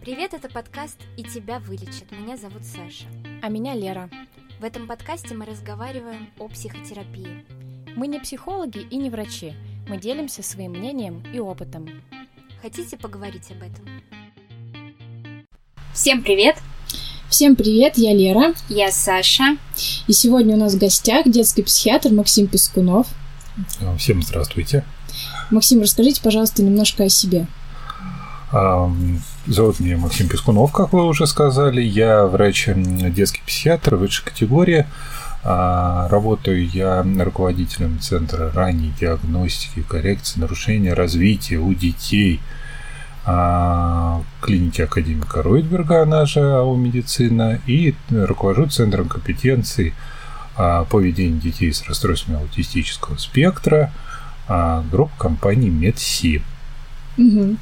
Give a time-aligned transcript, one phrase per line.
[0.00, 2.10] Привет, это подкаст «И тебя вылечат».
[2.12, 3.04] Меня зовут Саша.
[3.42, 4.08] А меня Лера.
[4.60, 7.44] В этом подкасте мы разговариваем о психотерапии.
[7.96, 9.54] Мы не психологи и не врачи.
[9.88, 11.88] Мы делимся своим мнением и опытом.
[12.62, 14.02] Хотите поговорить об этом?
[15.92, 16.56] Всем привет!
[17.28, 18.54] Всем привет, я Лера.
[18.68, 19.58] Я Саша.
[20.06, 23.08] И сегодня у нас в гостях детский психиатр Максим Пескунов.
[23.98, 24.84] Всем здравствуйте.
[25.50, 27.46] Максим, расскажите, пожалуйста, немножко о себе.
[28.50, 31.82] Зовут меня Максим Пескунов, как вы уже сказали.
[31.82, 34.86] Я врач детский психиатр высшей категории.
[35.44, 42.40] А, работаю я руководителем Центра ранней диагностики, коррекции нарушения развития у детей
[43.24, 49.94] а, клиники академика Ройтберга, она же АО «Медицина», и руковожу Центром компетенций
[50.56, 53.92] а, по ведению детей с расстройствами аутистического спектра
[54.90, 56.42] группы компании «Медси».
[57.18, 57.56] Угу.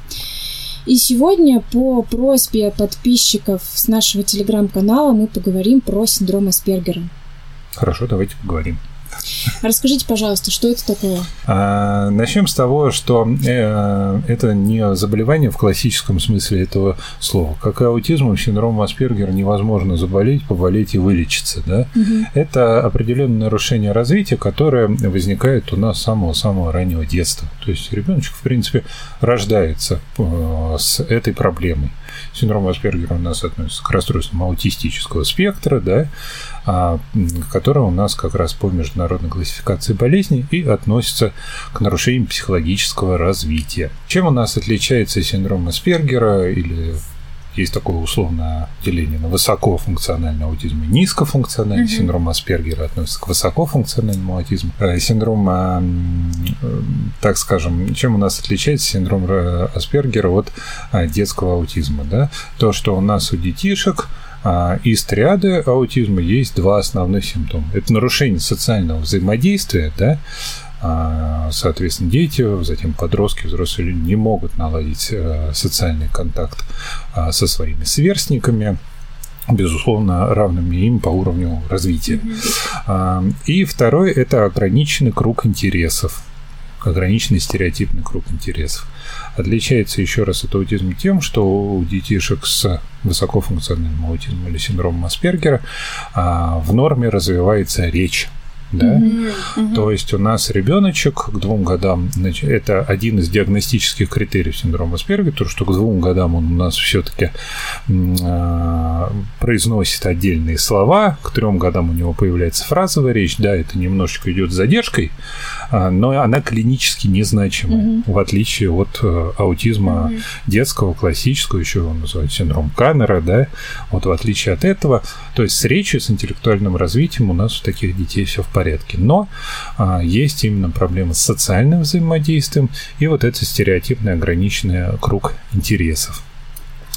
[0.87, 7.01] И сегодня по просьбе подписчиков с нашего телеграм-канала мы поговорим про синдром Аспергера.
[7.75, 8.77] Хорошо, давайте поговорим.
[9.61, 11.19] Расскажите, пожалуйста, что это такое?
[11.45, 17.57] А, начнем с того, что э, это не заболевание в классическом смысле этого слова.
[17.61, 21.61] Как и аутизмом, синдромом Аспергера невозможно заболеть, поболеть и вылечиться.
[21.65, 21.87] Да?
[21.95, 22.25] Угу.
[22.33, 27.47] Это определенное нарушение развития, которое возникает у нас с самого-самого раннего детства.
[27.63, 28.83] То есть ребеночек, в принципе,
[29.21, 31.91] рождается э, с этой проблемой.
[32.33, 36.07] Синдром Аспергера у нас относится к расстройствам аутистического спектра, да,
[36.67, 36.99] а,
[37.49, 41.31] которое у нас как раз по международной классификации болезней и относится
[41.71, 43.89] к нарушениям психологического развития.
[44.07, 46.95] Чем у нас отличается синдром Аспергера или
[47.55, 51.85] есть такое условное деление на высокофункциональный аутизм и низкофункциональный.
[51.85, 51.97] Mm-hmm.
[51.97, 54.71] Синдром Аспергера относится к высокофункциональному аутизму.
[54.79, 55.81] Э, синдром, э,
[57.21, 60.51] так скажем, чем у нас отличается синдром э, Аспергера от
[61.11, 62.03] детского аутизма?
[62.03, 62.29] Да?
[62.57, 64.07] То, что у нас у детишек
[64.83, 67.65] из триады аутизма есть два основных симптома.
[67.73, 70.19] Это нарушение социального взаимодействия, да,
[70.79, 76.63] а, соответственно, дети, затем подростки, взрослые люди не могут наладить э, социальный контакт
[77.15, 78.77] а, со своими сверстниками,
[79.49, 82.19] безусловно, равными им по уровню развития.
[83.45, 86.21] И второй– это ограниченный круг интересов,
[86.83, 88.85] ограниченный стереотипный круг интересов.
[89.37, 95.61] Отличается еще раз от аутизма тем, что у детишек с высокофункциональным аутизмом или синдромом Аспергера
[96.15, 98.27] в норме развивается речь
[98.71, 98.97] да?
[98.97, 99.75] Mm-hmm.
[99.75, 104.95] То есть у нас ребеночек к двум годам, значит, это один из диагностических критериев синдрома
[104.95, 107.31] Аспергера, то, что к двум годам он у нас все-таки
[107.87, 109.09] э,
[109.39, 114.51] произносит отдельные слова, к трем годам у него появляется фразовая речь, да, это немножечко идет
[114.51, 115.11] с задержкой,
[115.71, 118.03] но она клинически незначимая, mm-hmm.
[118.11, 120.21] в отличие от э, аутизма mm-hmm.
[120.47, 123.47] детского, классического, еще его называют синдром Каннера, да,
[123.91, 125.03] вот в отличие от этого,
[125.35, 128.97] то есть с речью, с интеллектуальным развитием у нас у таких детей все в порядке.
[128.97, 129.27] Но
[129.77, 132.69] а, есть именно проблемы с социальным взаимодействием
[132.99, 136.23] и вот это стереотипный ограниченный круг интересов.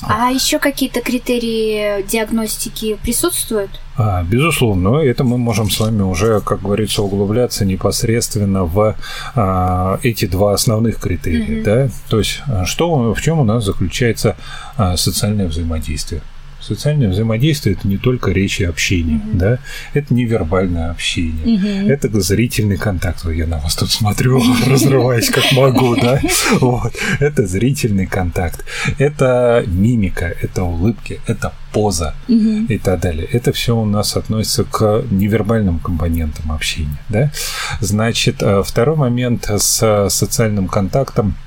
[0.02, 3.70] А еще какие-то критерии диагностики присутствуют?
[3.96, 8.96] А, безусловно, это мы можем с вами уже, как говорится, углубляться непосредственно в
[9.34, 11.60] а, эти два основных критерия.
[11.60, 11.64] Mm-hmm.
[11.64, 11.88] Да?
[12.08, 14.36] То есть, а, что, в чем у нас заключается
[14.76, 16.22] а, социальное взаимодействие?
[16.60, 19.36] Социальное взаимодействие это не только речь и общение, mm-hmm.
[19.36, 19.58] да,
[19.94, 21.90] это невербальное общение, mm-hmm.
[21.90, 23.24] это зрительный контакт.
[23.24, 26.20] Я на вас тут смотрю, разрываясь как могу, да.
[26.60, 26.92] Вот.
[27.18, 28.64] Это зрительный контакт,
[28.98, 32.66] это мимика, это улыбки, это поза mm-hmm.
[32.66, 33.26] и так далее.
[33.30, 37.30] Это все у нас относится к невербальным компонентам общения, да.
[37.80, 41.36] Значит, э, второй момент с социальным контактом–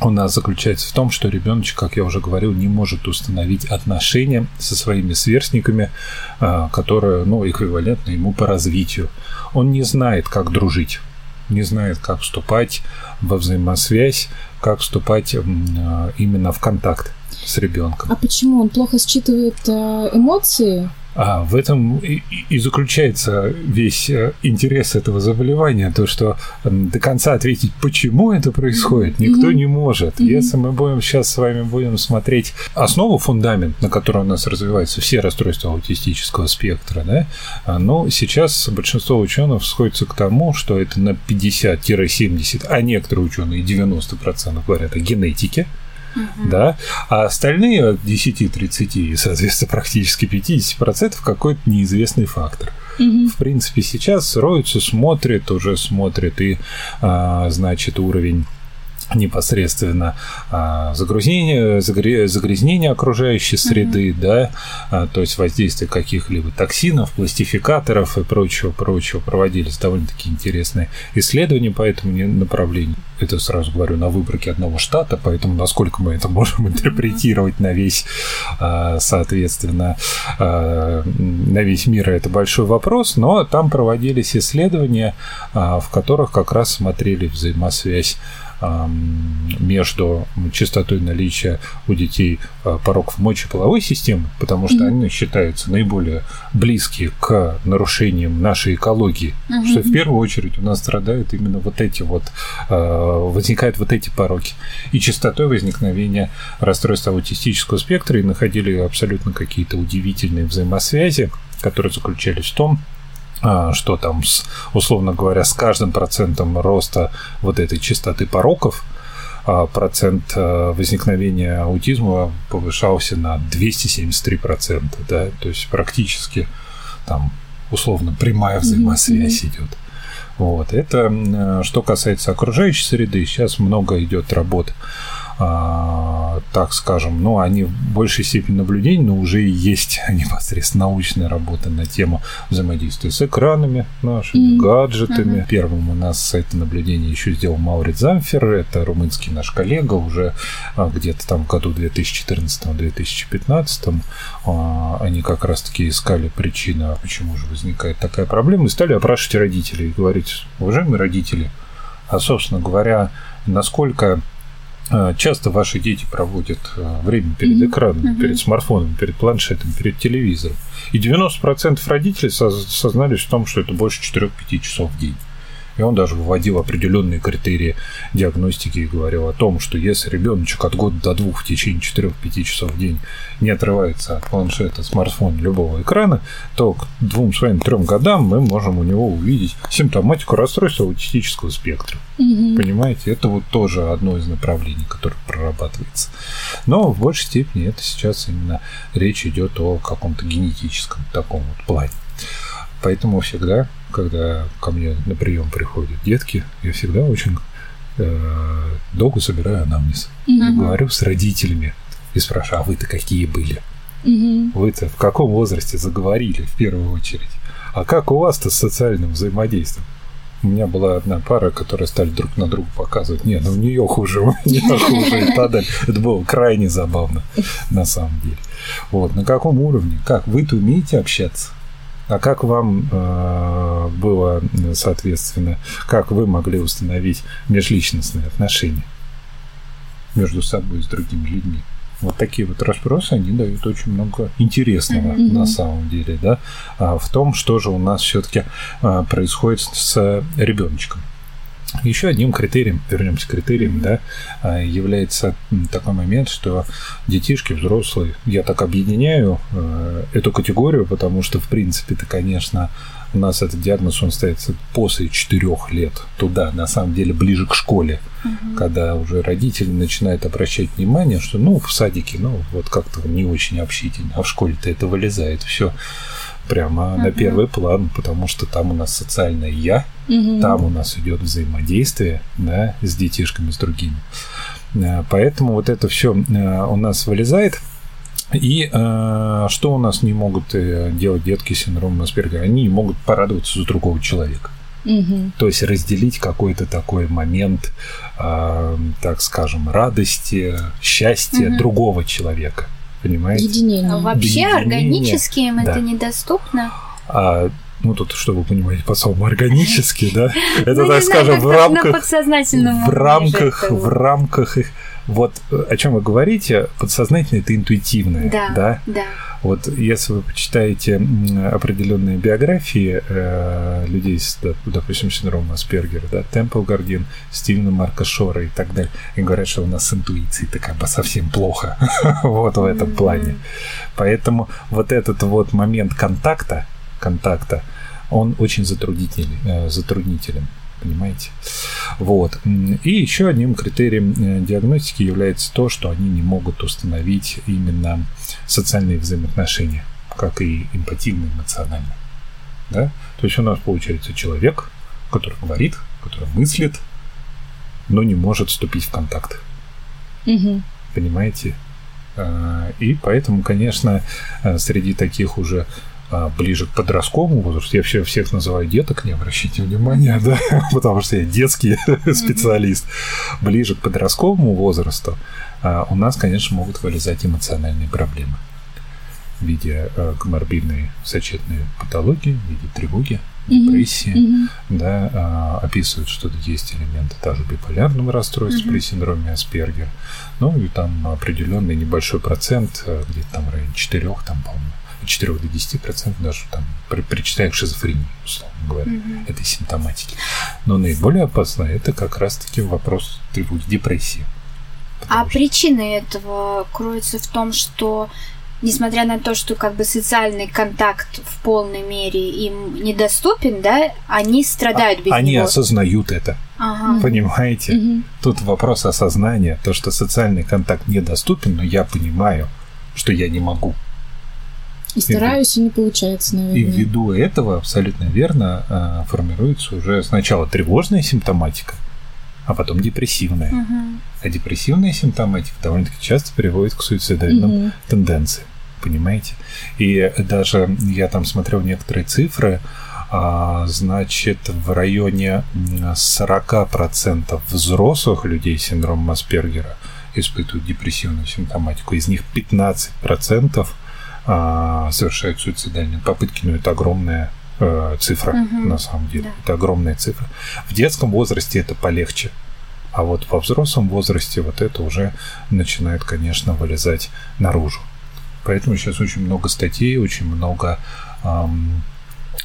[0.00, 4.46] у нас заключается в том, что ребеночек, как я уже говорил, не может установить отношения
[4.58, 5.90] со своими сверстниками,
[6.38, 9.08] а, которые, ну, эквивалентны ему по развитию.
[9.54, 11.00] Он не знает, как дружить,
[11.48, 12.82] не знает, как вступать
[13.22, 14.28] во взаимосвязь,
[14.60, 18.12] как вступать а, именно в контакт с ребенком.
[18.12, 20.90] А почему он плохо считывает а, эмоции?
[21.16, 27.32] А в этом и, и заключается весь э, интерес этого заболевания, то, что до конца
[27.32, 29.54] ответить, почему это происходит, никто mm-hmm.
[29.54, 30.20] не может.
[30.20, 30.24] Mm-hmm.
[30.24, 35.00] Если мы будем сейчас с вами будем смотреть основу, фундамент, на котором у нас развиваются
[35.00, 37.26] все расстройства аутистического спектра, да,
[37.64, 43.62] а, но сейчас большинство ученых сходится к тому, что это на 50-70, а некоторые ученые
[43.62, 45.66] 90% говорят о генетике,
[46.16, 46.48] угу.
[46.48, 46.76] да,
[47.08, 52.72] а остальные от 10-30 и, соответственно, практически 50% какой-то неизвестный фактор.
[52.98, 53.28] Угу.
[53.28, 56.58] В принципе, сейчас роются, смотрят, уже смотрят и,
[57.00, 58.46] а, значит, уровень
[59.14, 60.16] непосредственно
[60.50, 64.20] а, загрязнение, загрязнение окружающей среды, mm-hmm.
[64.20, 64.50] да,
[64.90, 69.20] а, то есть воздействие каких-либо токсинов, пластификаторов и прочего, прочего.
[69.20, 72.96] Проводились довольно-таки интересные исследования по этому направлению.
[73.18, 78.04] Это сразу говорю на выборке одного штата, поэтому насколько мы это можем интерпретировать на весь,
[78.58, 79.96] а, соответственно,
[80.38, 85.14] на весь мир, это большой вопрос, но там проводились исследования,
[85.52, 88.16] в которых как раз смотрели взаимосвязь
[88.60, 94.88] между частотой наличия у детей а, пороков мочеполовой системы, потому что mm-hmm.
[94.88, 96.22] они считаются наиболее
[96.54, 99.66] близкие к нарушениям нашей экологии, mm-hmm.
[99.66, 102.22] что в первую очередь у нас страдают именно вот эти вот,
[102.68, 104.54] а, возникают вот эти пороки.
[104.92, 111.30] И частотой возникновения расстройства аутистического спектра и находили абсолютно какие-то удивительные взаимосвязи,
[111.60, 112.78] которые заключались в том,
[113.40, 117.12] что там, с, условно говоря, с каждым процентом роста
[117.42, 118.84] вот этой частоты пороков
[119.46, 126.48] а, процент а, возникновения аутизма повышался на 273%, да, то есть практически
[127.06, 127.30] там
[127.70, 129.48] условно прямая взаимосвязь mm-hmm.
[129.48, 129.78] идет.
[130.38, 130.72] Вот.
[130.72, 133.24] Это что касается окружающей среды.
[133.24, 139.42] Сейчас много идет работ а, так скажем, ну, они в большей степени наблюдений, но уже
[139.42, 144.58] и есть непосредственно научная работа на тему взаимодействия с экранами нашими, mm-hmm.
[144.58, 145.40] гаджетами.
[145.40, 145.48] Mm-hmm.
[145.48, 150.32] Первым у нас это наблюдение еще сделал Маурит Замфер, это румынский наш коллега, уже
[150.76, 153.94] а, где-то там в году 2014-2015
[154.46, 159.88] а, они как раз-таки искали причину, почему же возникает такая проблема, и стали опрашивать родителей
[159.88, 161.50] и говорить, уважаемые родители,
[162.08, 163.10] а, собственно говоря,
[163.46, 164.20] насколько а,
[165.16, 168.20] часто ваши дети проводят а, время перед экраном, mm-hmm.
[168.20, 170.56] перед смартфоном, перед планшетом, перед телевизором.
[170.92, 175.16] И 90% родителей сознались в том, что это больше 4-5 часов в день.
[175.76, 177.76] И он даже выводил определенные критерии
[178.14, 182.42] диагностики и говорил о том, что если ребеночек от года до двух в течение 4-5
[182.42, 182.98] часов в день
[183.40, 186.20] не отрывается от планшета, смартфона, любого экрана,
[186.56, 191.98] то к двум своим трем годам мы можем у него увидеть симптоматику расстройства аутистического спектра.
[192.18, 192.56] Угу.
[192.56, 196.10] Понимаете, это вот тоже одно из направлений, которое прорабатывается.
[196.66, 198.60] Но в большей степени это сейчас именно
[198.94, 201.90] речь идет о каком-то генетическом таком вот плане.
[202.82, 207.36] Поэтому всегда, когда ко мне на прием приходят детки, я всегда очень
[207.98, 210.08] э, долго собираю анамнез.
[210.26, 210.52] Mm-hmm.
[210.52, 211.74] И говорю с родителями
[212.14, 213.62] и спрашиваю, а вы-то какие были?
[214.04, 214.52] Mm-hmm.
[214.54, 217.30] Вы-то в каком возрасте заговорили в первую очередь?
[217.74, 219.86] А как у вас-то с социальным взаимодействием?
[220.42, 223.24] У меня была одна пара, которая стали друг на друга показывать.
[223.24, 225.68] Не, ну у нее хуже, у меня хуже и так далее.
[225.88, 227.22] Это было крайне забавно,
[227.70, 228.36] на самом деле.
[228.90, 229.98] Вот, на каком уровне?
[230.04, 230.26] Как?
[230.28, 231.48] Вы-то умеете общаться?
[232.08, 234.40] А как вам э, было,
[234.74, 235.58] соответственно,
[235.88, 238.84] как вы могли установить межличностные отношения
[240.14, 241.60] между собой и с другими людьми?
[242.00, 245.32] Вот такие вот расспросы, они дают очень много интересного mm-hmm.
[245.32, 246.38] на самом деле, да,
[246.78, 248.44] а в том, что же у нас все-таки
[248.82, 251.00] а, происходит с ребеночком.
[251.82, 254.00] Еще одним критерием, вернемся к критериям, да,
[254.42, 255.34] а, является
[255.70, 256.64] такой момент, что
[257.06, 262.70] детишки, взрослые, я так объединяю э, эту категорию, потому что, в принципе, это, конечно,
[263.14, 267.54] у нас этот диагноз, он ставится после четырех лет туда, на самом деле, ближе к
[267.54, 268.56] школе, угу.
[268.56, 273.58] когда уже родители начинают обращать внимание, что, ну, в садике, ну, вот как-то не очень
[273.60, 275.72] общительно, а в школе-то это вылезает все
[276.48, 276.96] прямо uh-huh.
[276.96, 280.40] на первый план, потому что там у нас социальное я, uh-huh.
[280.40, 283.96] там у нас идет взаимодействие да, с детишками, с другими.
[284.74, 287.60] Э, поэтому вот это все э, у нас вылезает.
[288.32, 292.42] И э, что у нас не могут э, делать детки с синдромом Аспергера?
[292.42, 294.50] Они не могут порадоваться за другого человека.
[294.84, 295.32] Угу.
[295.38, 297.72] То есть разделить какой-то такой момент,
[298.18, 301.58] э, так скажем, радости, счастья угу.
[301.58, 302.66] другого человека
[303.06, 303.44] понимаете?
[303.44, 303.92] Единение.
[303.92, 305.70] А вообще Единение, органически им да.
[305.70, 306.72] это недоступно?
[307.08, 307.48] А,
[307.82, 310.32] ну, тут, что вы понимаете по слову органически, да?
[310.60, 312.04] Это, ну, так скажем, в рамках...
[312.06, 314.66] В рамках, в рамках их...
[315.06, 318.52] Вот о чем вы говорите, подсознательно это интуитивное, да?
[318.54, 319.02] Да, да.
[319.46, 320.96] Вот если вы почитаете
[321.52, 328.48] определенные биографии э, людей с, допустим, синдромом Аспергера, да, Темпл Гардин, Стивена Марка Шора и
[328.48, 331.78] так далее, и говорят, что у нас с интуицией так как бы совсем плохо
[332.24, 333.36] вот в этом плане.
[333.94, 336.66] Поэтому вот этот вот момент контакта,
[336.98, 337.62] контакта,
[338.10, 340.48] он очень затруднительный, э, затруднителен
[340.80, 341.30] понимаете?
[341.98, 342.38] Вот.
[342.44, 348.04] И еще одним критерием э, диагностики является то, что они не могут установить именно
[348.46, 349.84] социальные взаимоотношения,
[350.16, 351.96] как и эмпативные, эмоциональные.
[352.70, 352.90] Да?
[353.18, 354.70] То есть у нас получается человек,
[355.10, 356.80] который говорит, который мыслит,
[357.88, 359.38] но не может вступить в контакт.
[360.26, 360.62] Угу.
[360.94, 361.54] Понимаете?
[362.16, 364.02] А, и поэтому, конечно,
[364.42, 365.66] а, среди таких уже
[366.38, 370.38] ближе к подростковому возрасту, я все, всех называю деток, не обращайте внимания, да,
[370.72, 371.76] потому что я детский
[372.12, 372.86] специалист,
[373.40, 375.16] ближе к подростковому возрасту
[375.90, 378.36] у нас, конечно, могут вылезать эмоциональные проблемы
[379.40, 384.48] в виде коморбидной сочетной патологии, в виде тревоги, депрессии, mm-hmm.
[384.70, 388.72] да, а, описывают, что есть элементы даже биполярного расстройства mm-hmm.
[388.72, 389.88] при синдроме Аспергер.
[390.40, 394.72] Ну и там определенный небольшой процент, где-то там в районе 4, там, по-моему,
[395.04, 399.30] 4 до 10 процентов даже там при, причитаем к шизофрении, условно говоря, mm-hmm.
[399.30, 400.16] этой симптоматики.
[400.64, 404.24] Но наиболее опасно это как раз-таки вопрос тревоги, депрессии.
[405.08, 405.30] А что...
[405.30, 408.08] причины этого кроются в том, что
[408.62, 414.44] несмотря на то, что как бы социальный контакт в полной мере им недоступен, да, они
[414.44, 415.40] страдают без они него.
[415.40, 416.36] Они осознают это.
[416.58, 417.00] Ага.
[417.02, 417.72] Понимаете?
[417.74, 418.02] Угу.
[418.22, 422.48] Тут вопрос осознания, то, что социальный контакт недоступен, но я понимаю,
[422.94, 423.74] что я не могу.
[424.96, 426.58] И стараюсь, и, и не получается, наверное.
[426.58, 431.74] И ввиду этого абсолютно верно а, формируется уже сначала тревожная симптоматика,
[432.46, 433.52] а потом депрессивная.
[433.52, 434.00] Угу.
[434.22, 437.72] А депрессивная симптоматика довольно-таки часто приводит к суицидальным угу.
[437.88, 438.46] тенденциям.
[438.82, 439.34] Понимаете?
[439.78, 442.60] И даже я там смотрел некоторые цифры,
[443.08, 449.76] а, значит, в районе 40% взрослых людей с синдромом Аспергера
[450.14, 451.94] испытывают депрессивную симптоматику.
[451.94, 452.90] Из них 15%
[453.58, 453.66] а,
[454.26, 457.30] совершают суицидальные попытки, но это огромная
[457.60, 458.68] э, цифра угу.
[458.68, 459.24] на самом деле.
[459.24, 459.30] Да.
[459.44, 460.26] Это огромная цифра.
[460.66, 462.30] В детском возрасте это полегче.
[462.92, 465.12] А вот во взрослом возрасте вот это уже
[465.50, 467.80] начинает, конечно, вылезать наружу.
[468.44, 470.78] Поэтому сейчас очень много статей, очень много
[471.24, 471.82] эм,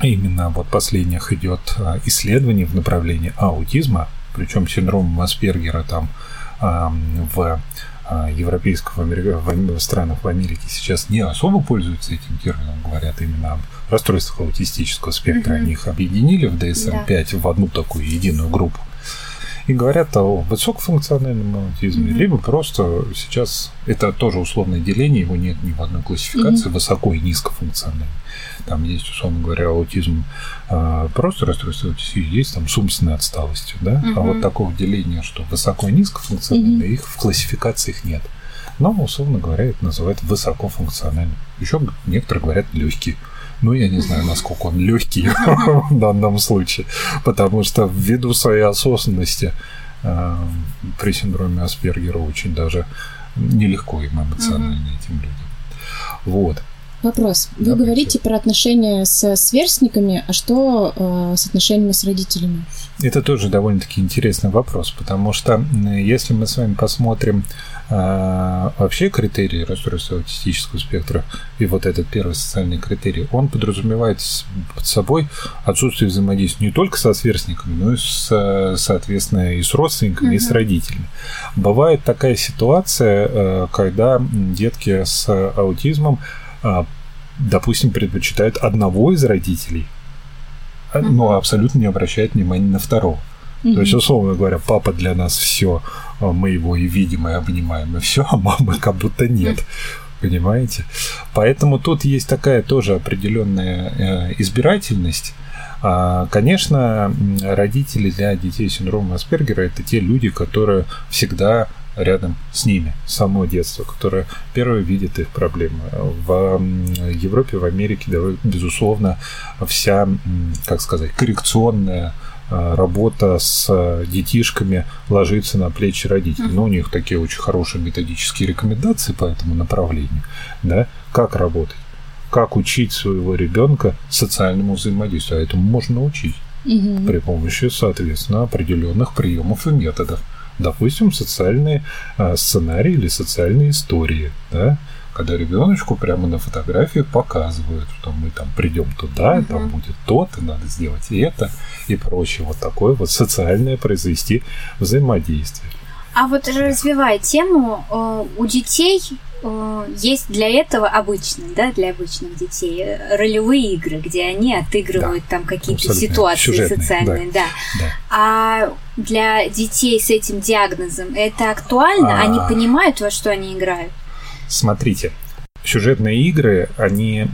[0.01, 6.09] именно вот последних идет а, исследований в направлении аутизма, причем синдром Аспергера там
[6.59, 7.59] эм, в а,
[8.12, 14.41] европейских в, странах в Америке сейчас не особо пользуются этим термином, говорят именно об расстройствах
[14.41, 15.53] аутистического спектра.
[15.53, 15.62] Угу.
[15.62, 17.38] Они их объединили в DSM-5 да.
[17.38, 18.80] в одну такую единую группу.
[19.72, 25.63] И говорят о высокофункциональном аутизме, mm либо просто сейчас это тоже условное деление, его нет
[25.63, 28.06] ни в одной классификации, mm высоко и низкофункциональный.
[28.66, 30.25] Там есть, условно говоря, аутизм,
[30.68, 35.22] а, просто расстройство аутизма, есть там с умственной отсталостью, да, mm а вот такого деления,
[35.22, 38.24] что высоко и низкофункциональный, mm их в классификациях нет.
[38.78, 41.38] Но, условно говоря, это называют высокофункциональным.
[41.62, 43.16] Еще некоторые говорят легкий.
[43.62, 45.30] Ну, я не знаю, насколько он легкий
[45.89, 46.86] в данном случае,
[47.24, 49.53] потому что ввиду своей осознанности
[50.03, 50.36] э,
[51.00, 52.86] при синдроме Аспергера очень даже
[53.36, 55.32] нелегко им эмоционально этим людям.
[56.25, 56.62] Вот.
[57.03, 57.50] Вопрос.
[57.58, 57.84] Вы Давайте.
[57.84, 62.63] говорите про отношения с сверстниками, а что э, с отношениями с родителями?
[63.01, 69.63] Это тоже довольно-таки интересный вопрос, потому что если мы с вами посмотрим э, вообще критерии
[69.63, 71.25] расстройства аутистического спектра
[71.60, 74.19] и вот этот первый социальный критерий, он подразумевает
[74.74, 75.27] под собой
[75.65, 80.36] отсутствие взаимодействия не только со сверстниками, но и с, соответственно и с родственниками, угу.
[80.36, 81.10] и с родителями.
[81.55, 86.19] Бывает такая ситуация, э, когда детки с аутизмом
[86.63, 86.86] а,
[87.39, 89.88] допустим, предпочитают одного из родителей,
[90.93, 91.10] mm-hmm.
[91.10, 93.19] но абсолютно не обращают внимания на второго.
[93.63, 93.75] Mm-hmm.
[93.75, 97.98] То есть, условно говоря, папа для нас все, а, мы его и видим, и обнимаем,
[97.98, 99.63] и все, а мамы как будто нет.
[100.22, 100.86] Понимаете?
[101.34, 105.34] Поэтому тут есть такая тоже определенная э, избирательность.
[105.82, 107.12] Конечно,
[107.42, 113.16] родители для детей с синдромом Аспергера это те люди, которые всегда рядом с ними с
[113.16, 115.80] самого детства, которое первое видит их проблемы.
[115.92, 116.62] В
[117.12, 118.12] Европе, в Америке,
[118.44, 119.18] безусловно,
[119.66, 120.08] вся,
[120.66, 122.13] как сказать, коррекционная а,
[122.51, 126.50] работа с детишками ложится на плечи родителей.
[126.50, 130.24] Но ну, у них такие очень хорошие методические рекомендации по этому направлению.
[130.62, 130.88] Да?
[131.12, 131.77] Как работать?
[132.29, 135.39] Как учить своего ребенка социальному взаимодействию?
[135.39, 137.05] А этому можно научить угу.
[137.08, 140.22] при помощи, соответственно, определенных приемов и методов
[140.60, 141.84] допустим, социальные
[142.17, 144.77] а, сценарии или социальные истории, да,
[145.13, 149.46] когда ребеночку прямо на фотографии показывают, что мы там придем туда, угу.
[149.46, 151.51] там будет то-то, надо сделать это
[151.88, 152.46] и прочее.
[152.46, 154.44] Вот такое вот социальное произвести
[154.80, 155.72] взаимодействие.
[156.13, 159.01] А вот развивая тему, э, у детей
[159.44, 165.24] Э, есть для этого обычно, да, для обычных детей э, ролевые игры, где они отыгрывают
[165.30, 167.46] да, там какие-то ситуации Сюжетные, социальные, да.
[167.80, 167.80] Да.
[167.80, 167.91] да.
[168.10, 172.22] А для детей с этим диагнозом это актуально?
[172.22, 172.24] А...
[172.24, 173.91] Они понимают, во что они играют?
[174.51, 175.12] Смотрите,
[175.63, 177.27] сюжетные игры, они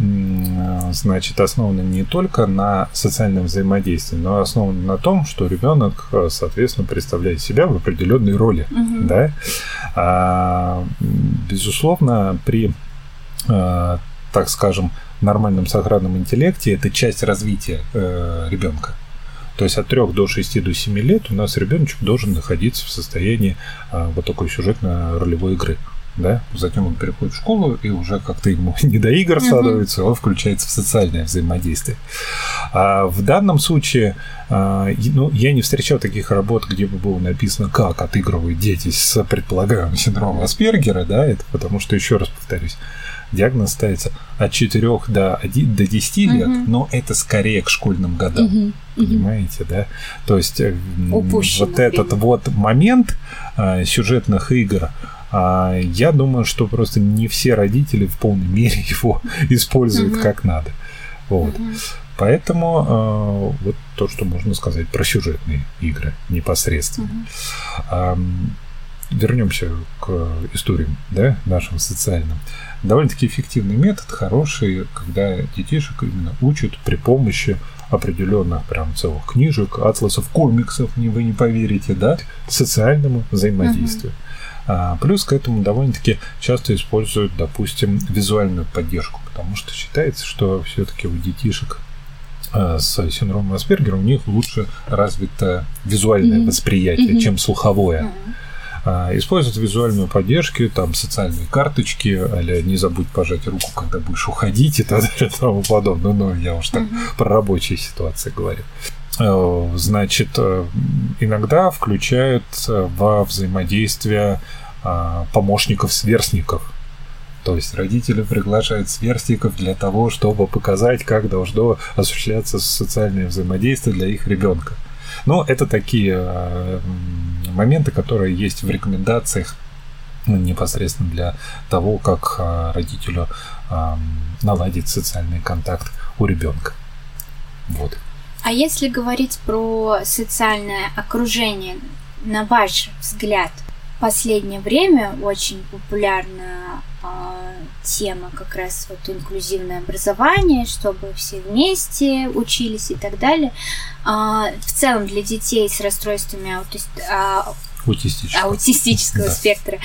[0.92, 7.42] значит, основаны не только на социальном взаимодействии, но основаны на том, что ребенок, соответственно, представляет
[7.42, 8.68] себя в определенной роли.
[8.70, 9.08] Угу.
[9.08, 9.32] Да?
[9.96, 10.86] А,
[11.50, 12.72] безусловно, при,
[13.48, 18.94] так скажем, нормальном сохранном интеллекте это часть развития э, ребенка.
[19.58, 22.90] То есть от 3 до 6 до 7 лет у нас ребеночек должен находиться в
[22.90, 23.58] состоянии
[23.92, 25.78] а, вот такой сюжетно-ролевой игры.
[26.18, 26.42] Да?
[26.56, 30.68] Затем он переходит в школу, и уже как-то ему не до игр становится, он включается
[30.68, 31.98] в социальное взаимодействие.
[32.74, 34.16] А в данном случае
[34.50, 39.24] а, ну, я не встречал таких работ, где бы было написано, как отыгрывают дети с
[39.24, 42.78] предполагаемым синдромом Аспергера, да, это потому что, еще раз повторюсь,
[43.32, 46.58] диагноз ставится от 4 до, 1, до 10 лет, угу.
[46.68, 48.46] но это скорее к школьным годам.
[48.46, 48.72] Угу.
[48.96, 49.88] Понимаете, да?
[50.26, 50.62] То есть
[51.12, 53.18] Упущено вот этот вот момент
[53.56, 54.90] а, сюжетных игр,
[55.32, 60.22] я думаю, что просто не все родители в полной мере его используют угу.
[60.22, 60.72] как надо.
[61.30, 61.56] Вот.
[61.56, 61.70] Угу.
[62.18, 67.10] Поэтому э, вот то, что можно сказать про сюжетные игры непосредственно.
[67.92, 68.18] Угу.
[69.12, 69.70] вернемся
[70.02, 72.38] к историям, да, нашим социальным
[72.84, 77.58] довольно-таки эффективный метод, хороший, когда детишек именно учат при помощи
[77.90, 82.18] определенных прям целых книжек, атласов, комиксов, не вы не поверите, да,
[82.48, 84.12] социальному взаимодействию.
[84.12, 84.27] Uh-huh.
[84.68, 91.08] А, плюс к этому довольно-таки часто используют, допустим, визуальную поддержку, потому что считается, что все-таки
[91.08, 91.80] у детишек
[92.52, 96.48] а, с синдромом Аспергера у них лучше развито визуальное mm-hmm.
[96.48, 97.20] восприятие, mm-hmm.
[97.20, 98.04] чем слуховое.
[98.04, 98.34] Mm-hmm.
[98.86, 104.80] А, используют визуальную поддержку, там социальные карточки, а не забудь пожать руку, когда будешь уходить
[104.80, 106.14] и так далее и тому подобное.
[106.14, 107.18] Но я уж так mm-hmm.
[107.18, 108.64] про рабочие ситуации говорю.
[109.20, 110.66] Значит, э,
[111.20, 114.40] иногда включают э, во взаимодействие
[114.90, 116.62] а, помощников-сверстников.
[117.44, 124.08] То есть родители приглашают сверстников для того, чтобы показать, как должно осуществляться социальное взаимодействие для
[124.08, 124.76] их ребенка.
[125.26, 126.80] Но это такие э,
[127.50, 129.58] моменты, которые есть в рекомендациях
[130.26, 131.36] ну, непосредственно для
[131.70, 133.28] того, как э, родителю
[134.42, 136.72] наладить социальный контакт у ребенка.
[137.68, 137.98] Вот.
[138.44, 141.76] А если говорить про социальное окружение,
[142.24, 143.52] на ваш взгляд,
[144.00, 147.08] последнее время очень популярна э,
[147.84, 153.52] тема как раз вот инклюзивное образование, чтобы все вместе учились и так далее.
[154.06, 157.42] Э, в целом для детей с расстройствами аутист, э,
[157.86, 159.32] аутистического, аутистического да.
[159.32, 159.80] спектра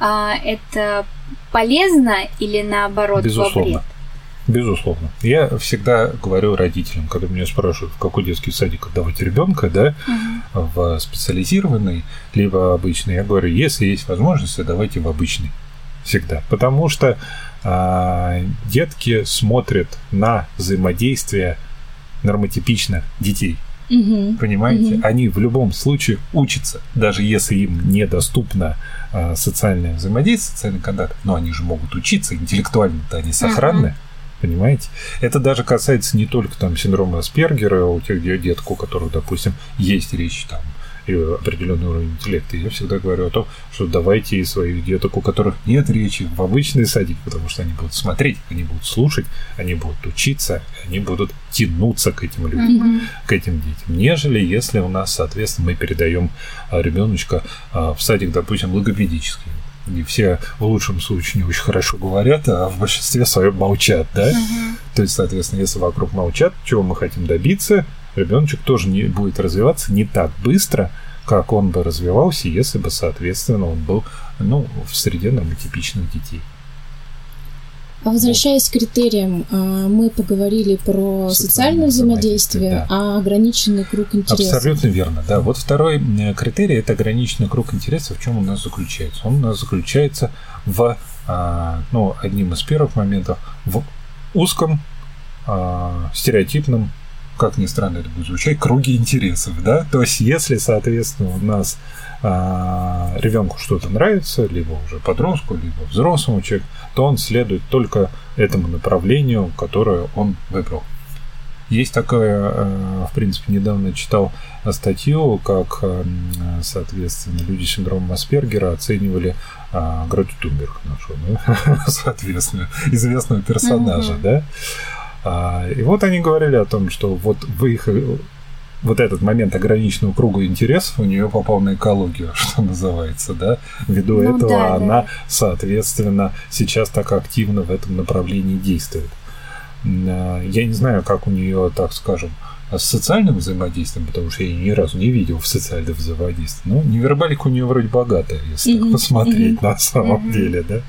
[0.00, 1.06] э, это
[1.50, 3.60] полезно или наоборот Безусловно.
[3.60, 3.82] во вред?
[4.52, 5.10] Безусловно.
[5.22, 9.94] Я всегда говорю родителям, когда меня спрашивают, в какой детский садик отдавать ребенка, да,
[10.54, 10.70] угу.
[10.74, 15.50] в специализированный, либо обычный, я говорю, если есть возможность, давайте в обычный.
[16.04, 16.42] Всегда.
[16.50, 17.16] Потому что
[17.62, 21.58] а, детки смотрят на взаимодействие
[22.24, 23.56] нормотипичных детей.
[23.88, 24.38] Угу.
[24.40, 24.96] Понимаете?
[24.96, 25.06] Угу.
[25.06, 28.76] Они в любом случае учатся, даже если им недоступно
[29.12, 33.88] а, социальное взаимодействие, социальный контакт, но они же могут учиться, интеллектуально-то они сохранны.
[33.88, 33.96] Угу.
[34.42, 34.90] Понимаете?
[35.20, 40.12] Это даже касается не только там синдрома Аспергера, у тех деток, у которых, допустим, есть
[40.12, 40.60] речь там
[41.06, 42.56] определенный уровень интеллекта.
[42.56, 46.42] Я всегда говорю о том, что давайте и своих деток, у которых нет речи, в
[46.42, 49.26] обычный садик, потому что они будут смотреть, они будут слушать,
[49.56, 53.06] они будут учиться, они будут тянуться к этим людям, mm-hmm.
[53.26, 56.30] к этим детям, нежели если у нас, соответственно, мы передаем
[56.70, 59.50] а, ребеночка а, в садик, допустим, логопедический.
[59.88, 64.30] И все в лучшем случае не очень хорошо говорят, а в большинстве своем молчат, да?
[64.30, 64.76] Uh-huh.
[64.94, 69.92] То есть, соответственно, если вокруг молчат, чего мы хотим добиться, ребеночек тоже не будет развиваться
[69.92, 70.90] не так быстро,
[71.26, 74.04] как он бы развивался, если бы, соответственно, он был
[74.38, 76.40] ну, в среде нормотипичных детей.
[78.04, 79.56] А возвращаясь к критериям, а,
[79.88, 82.86] мы поговорили про социальное, социальное взаимодействие, да.
[82.88, 84.56] а ограниченный круг интересов.
[84.56, 85.40] Абсолютно верно, да.
[85.40, 86.02] Вот второй
[86.34, 88.18] критерий– это ограниченный круг интересов.
[88.18, 89.20] В чем он у нас заключается?
[89.26, 90.32] Он у нас заключается
[90.66, 90.96] в,
[91.28, 93.82] а, ну, одним из первых моментов, в
[94.34, 94.80] узком,
[96.14, 96.92] стереотипном
[97.36, 101.76] как ни странно это будет звучать, круги интересов, да, то есть если, соответственно, у нас
[102.22, 109.52] ребенку что-то нравится, либо уже подростку, либо взрослому человеку, то он следует только этому направлению,
[109.56, 110.82] которое он выбрал.
[111.68, 114.30] Есть такое, а, в принципе, недавно читал
[114.70, 116.04] статью, как, а,
[116.62, 119.34] соответственно, люди с синдромом Аспергера оценивали
[119.72, 121.38] а, Грету Тунберг, нашу, ну,
[121.86, 124.22] соответственно, известного персонажа, mm-hmm.
[124.22, 124.42] да,
[125.24, 127.88] а, и вот они говорили о том, что вот в их
[128.82, 133.58] вот этот момент ограниченного круга интересов у нее попал на экологию, что называется, да.
[133.88, 135.06] Ввиду ну, этого да, она, да.
[135.28, 139.10] соответственно, сейчас так активно в этом направлении действует.
[139.84, 142.30] я не знаю, как у нее, так скажем,
[142.78, 146.70] с социальным взаимодействием, потому что я ее ни разу не видел в социальном взаимодействии.
[146.70, 148.80] Ну, невербалика у нее вроде богатая, если mm-hmm.
[148.80, 149.62] так посмотреть mm-hmm.
[149.62, 150.32] на самом mm-hmm.
[150.32, 150.80] деле, да.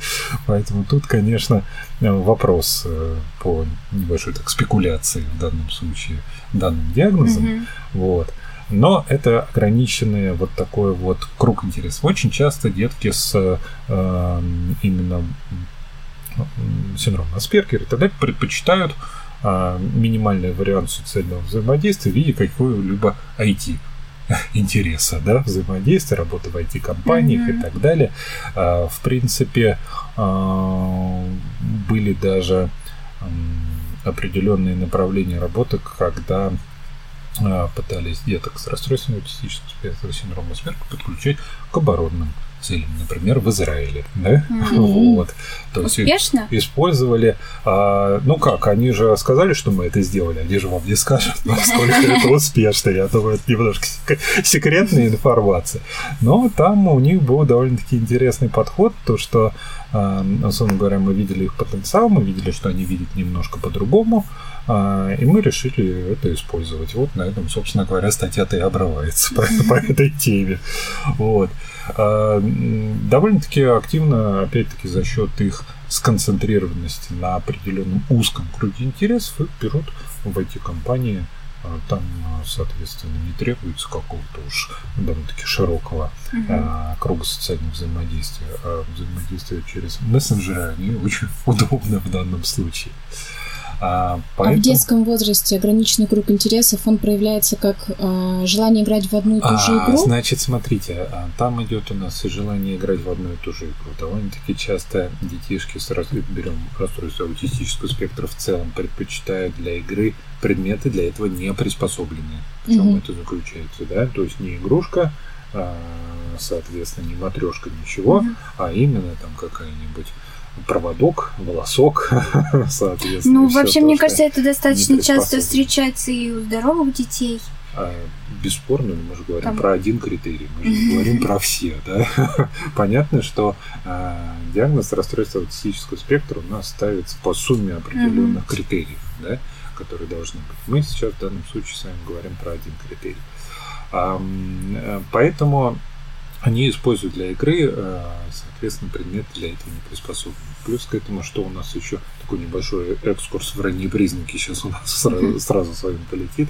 [0.47, 1.63] Поэтому тут, конечно,
[1.99, 6.19] вопрос э, по небольшой так спекуляции в данном случае
[6.53, 7.45] данным диагнозом.
[7.45, 7.65] Mm-hmm.
[7.93, 8.33] Вот.
[8.69, 12.05] Но это ограниченный вот такой вот круг интересов.
[12.05, 14.41] Очень часто детки с э,
[14.81, 15.23] именно
[16.97, 23.77] синдромом Аспергера тогда предпочитают а, минимальный вариант социального взаимодействия в виде какого-либо IT
[24.53, 27.59] интереса, да, взаимодействия, работы в IT-компаниях mm-hmm.
[27.59, 28.11] и так далее.
[28.55, 29.77] А, в принципе,
[30.15, 31.25] а,
[31.87, 32.69] были даже
[34.03, 36.51] определенные направления работы, когда
[37.75, 41.37] пытались деток с расстройством аутистического спектра синдрома Аспергера подключать
[41.71, 42.31] к оборонным
[42.63, 44.05] целям, например, в Израиле.
[44.15, 44.45] Да?
[44.49, 44.75] Mm-hmm.
[44.77, 45.33] Вот.
[45.73, 46.47] То Успешно?
[46.49, 50.81] есть использовали, а, ну как, они же сказали, что мы это сделали, они же вам
[50.85, 52.89] не скажут, насколько это успешно.
[52.89, 53.85] Я думаю, это немножко
[54.43, 55.81] секретная информация.
[56.21, 59.53] Но там у них был довольно-таки интересный подход, то что,
[59.91, 64.25] а, условно говоря, мы видели их потенциал, мы видели, что они видят немножко по-другому,
[64.67, 66.93] а, и мы решили это использовать.
[66.95, 70.59] Вот на этом, собственно говоря, статья-то и обрывается по, по этой теме.
[71.17, 71.49] Вот.
[71.89, 79.85] А, довольно-таки активно, опять-таки, за счет их сконцентрированности на определенном узком круге интересов их берут
[80.23, 81.25] в эти компании
[81.63, 82.01] а, там,
[82.45, 86.45] соответственно, не требуется какого-то уж довольно-таки широкого uh-huh.
[86.49, 88.47] а, круга социального взаимодействия.
[88.63, 92.93] А взаимодействие через мессенджеры, они очень удобны в данном случае.
[93.85, 94.57] А, поэтому...
[94.57, 99.39] а в детском возрасте ограниченный круг интересов, он проявляется как а, желание играть в одну
[99.39, 99.97] и ту же а, игру?
[99.97, 103.65] Значит, смотрите, а, там идет у нас и желание играть в одну и ту же
[103.65, 103.91] игру.
[103.99, 105.89] Довольно-таки часто детишки с
[106.29, 112.39] берем расстройство аутистического спектра в целом предпочитают для игры предметы для этого не приспособленные.
[112.65, 112.97] В чем угу.
[112.99, 114.07] это заключается, да?
[114.07, 115.11] То есть не игрушка,
[115.53, 115.75] а,
[116.39, 118.27] соответственно, не матрешка, ничего, угу.
[118.57, 120.07] а именно там какая-нибудь
[120.67, 122.11] проводок, волосок,
[122.69, 123.41] соответственно.
[123.41, 127.41] Ну, вообще, мне кажется, это достаточно часто встречается и у здоровых детей.
[127.75, 127.91] А,
[128.43, 129.57] бесспорно, мы же говорим Там...
[129.57, 132.49] про один критерий, мы же говорим про все, да.
[132.75, 139.39] Понятно, что а, диагноз расстройства аутистического спектра у нас ставится по сумме определенных критериев, да,
[139.75, 140.57] которые должны быть.
[140.67, 143.17] Мы сейчас в данном случае с вами говорим про один критерий.
[143.91, 144.21] А,
[145.11, 145.77] поэтому
[146.43, 150.35] они используют для игры, э, соответственно, предмет для этого не приспособлен.
[150.65, 154.69] Плюс к этому, что у нас еще такой небольшой экскурс в ранние признаки сейчас у
[154.69, 156.49] нас сразу, сразу с вами полетит.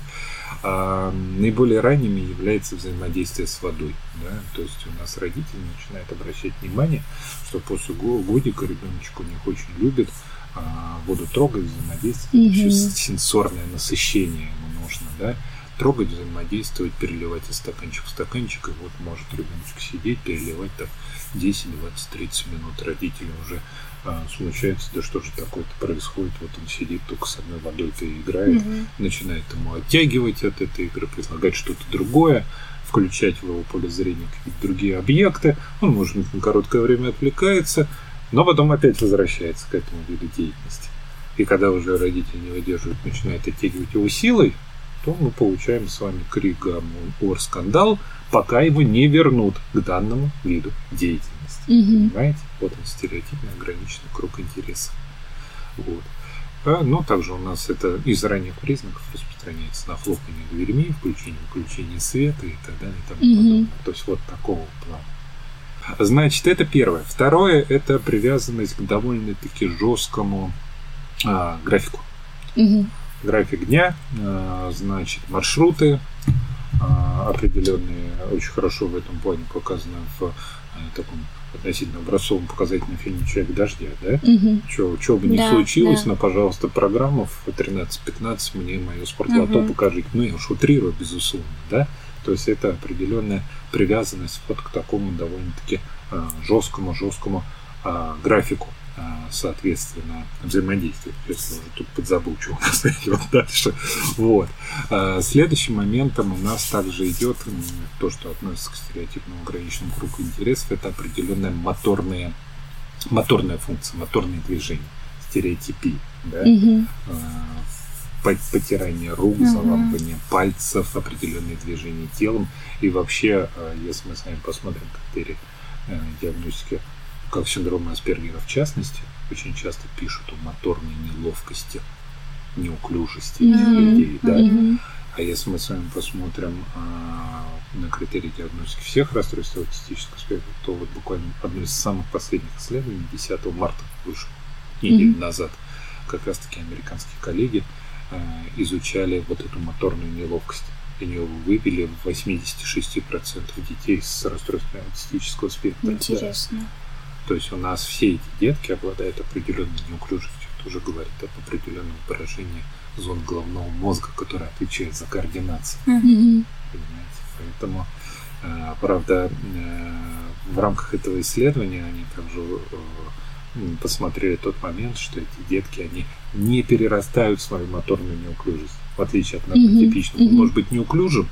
[0.63, 3.93] А, наиболее ранними является взаимодействие с водой.
[4.23, 4.31] Да?
[4.55, 7.03] То есть у нас родители начинают обращать внимание,
[7.47, 10.09] что после годика ребеночек у них очень любит
[10.55, 12.37] а, воду трогать, mm-hmm.
[12.37, 15.35] еще сенсорное насыщение ему нужно, да,
[15.77, 20.89] трогать, взаимодействовать, переливать из стаканчика в стаканчик, и вот может ребеночек сидеть, переливать так
[21.33, 22.81] 10, 20, 30 минут.
[22.81, 23.59] Родители уже
[24.05, 28.19] а, смущаются, да что же такое-то происходит, вот он сидит только с одной водой-то и
[28.19, 28.85] играет, угу.
[28.99, 32.45] начинает ему оттягивать от этой игры, предлагать что-то другое,
[32.85, 37.87] включать в его поле зрения какие-то другие объекты, он, может быть, на короткое время отвлекается,
[38.31, 40.89] но потом опять возвращается к этому виду деятельности.
[41.37, 44.53] И когда уже родители не выдерживают, начинает оттягивать его силой,
[45.03, 46.65] то мы получаем с вами крик
[47.21, 47.99] ор скандал,
[48.31, 51.63] пока его не вернут к данному виду деятельности.
[51.67, 52.09] Угу.
[52.09, 52.39] Понимаете?
[52.61, 54.93] Вот он стереотипный ограниченный круг интересов.
[55.77, 56.03] Вот.
[56.65, 61.99] А, ну, также у нас это из ранних признаков распространяется на хлопание дверьми, включение выключение
[61.99, 63.35] света и так далее и тому угу.
[63.35, 63.67] подобное.
[63.83, 65.03] То есть вот такого плана.
[65.99, 67.03] Значит, это первое.
[67.03, 70.53] Второе– это привязанность к довольно-таки жесткому
[71.25, 71.99] а, графику.
[72.55, 72.85] Угу
[73.23, 80.29] график дня, э, значит, маршруты э, определенные, очень хорошо в этом плане показаны в э,
[80.95, 81.19] таком
[81.53, 84.19] относительно образцовом показательном фильме «Человек дождя», да?
[84.23, 84.97] Угу.
[84.99, 86.09] Что бы ни да, случилось, да.
[86.09, 89.73] но, пожалуйста, программов 13-15 мне мое спортлото угу.
[89.73, 90.07] покажите.
[90.13, 91.87] Ну, я уж утрирую, безусловно, да?
[92.25, 95.79] То есть это определенная привязанность вот к такому довольно-таки
[96.47, 97.43] жесткому, жесткому
[98.23, 98.69] графику.
[98.95, 101.15] А, соответственно, взаимодействие.
[101.25, 103.73] Сейчас уже тут подзабыл, что у нас идет дальше.
[104.17, 104.49] Вот.
[104.91, 107.37] А, следующим моментом у нас также идет
[107.99, 112.33] то, что относится к стереотипному ограниченному кругу интересов, это определенная моторная,
[113.09, 114.81] моторная функция, моторные движения,
[115.27, 115.97] стереотипии.
[116.25, 116.41] Да?
[116.41, 116.85] Угу.
[118.23, 119.45] Потирание рук, угу.
[119.45, 122.47] заламывание пальцев, определенные движения телом.
[122.79, 123.49] И вообще,
[123.83, 125.37] если мы с вами посмотрим критерии
[125.87, 126.79] э, диагностики
[127.33, 131.81] как синдром Аспергера в частности, очень часто пишут о моторной неловкости
[132.55, 133.79] неуклюжести mm-hmm.
[133.79, 134.39] людей, да.
[134.39, 134.77] Mm-hmm.
[135.17, 137.43] А если мы с вами посмотрим а,
[137.73, 143.03] на критерии диагностики всех расстройств аутистического спектра, то вот буквально одно из самых последних исследований
[143.11, 144.29] 10 марта вышло,
[144.83, 145.19] неделю mm-hmm.
[145.19, 145.49] назад,
[146.07, 147.63] как раз таки американские коллеги
[148.11, 148.21] а,
[148.57, 150.65] изучали вот эту моторную неловкость.
[150.99, 155.91] И нее вывели в 86% детей с расстройством аутистического спектра.
[155.91, 156.59] Интересно.
[156.59, 156.82] Да.
[157.27, 160.49] То есть у нас все эти детки обладают определенной неуклюжестью.
[160.59, 162.63] Это уже говорит об определенном поражении
[162.97, 165.79] зон головного мозга, который отвечает за координацию.
[165.85, 166.45] Mm-hmm.
[166.71, 167.19] Понимаете?
[167.37, 167.85] Поэтому,
[168.43, 175.49] э, правда, э, в рамках этого исследования они также э, посмотрели тот момент, что эти
[175.49, 180.21] детки, они не перерастают свою моторную неуклюжесть, в отличие от нормотипичного.
[180.21, 180.29] Mm-hmm.
[180.29, 181.29] Он может быть неуклюжим,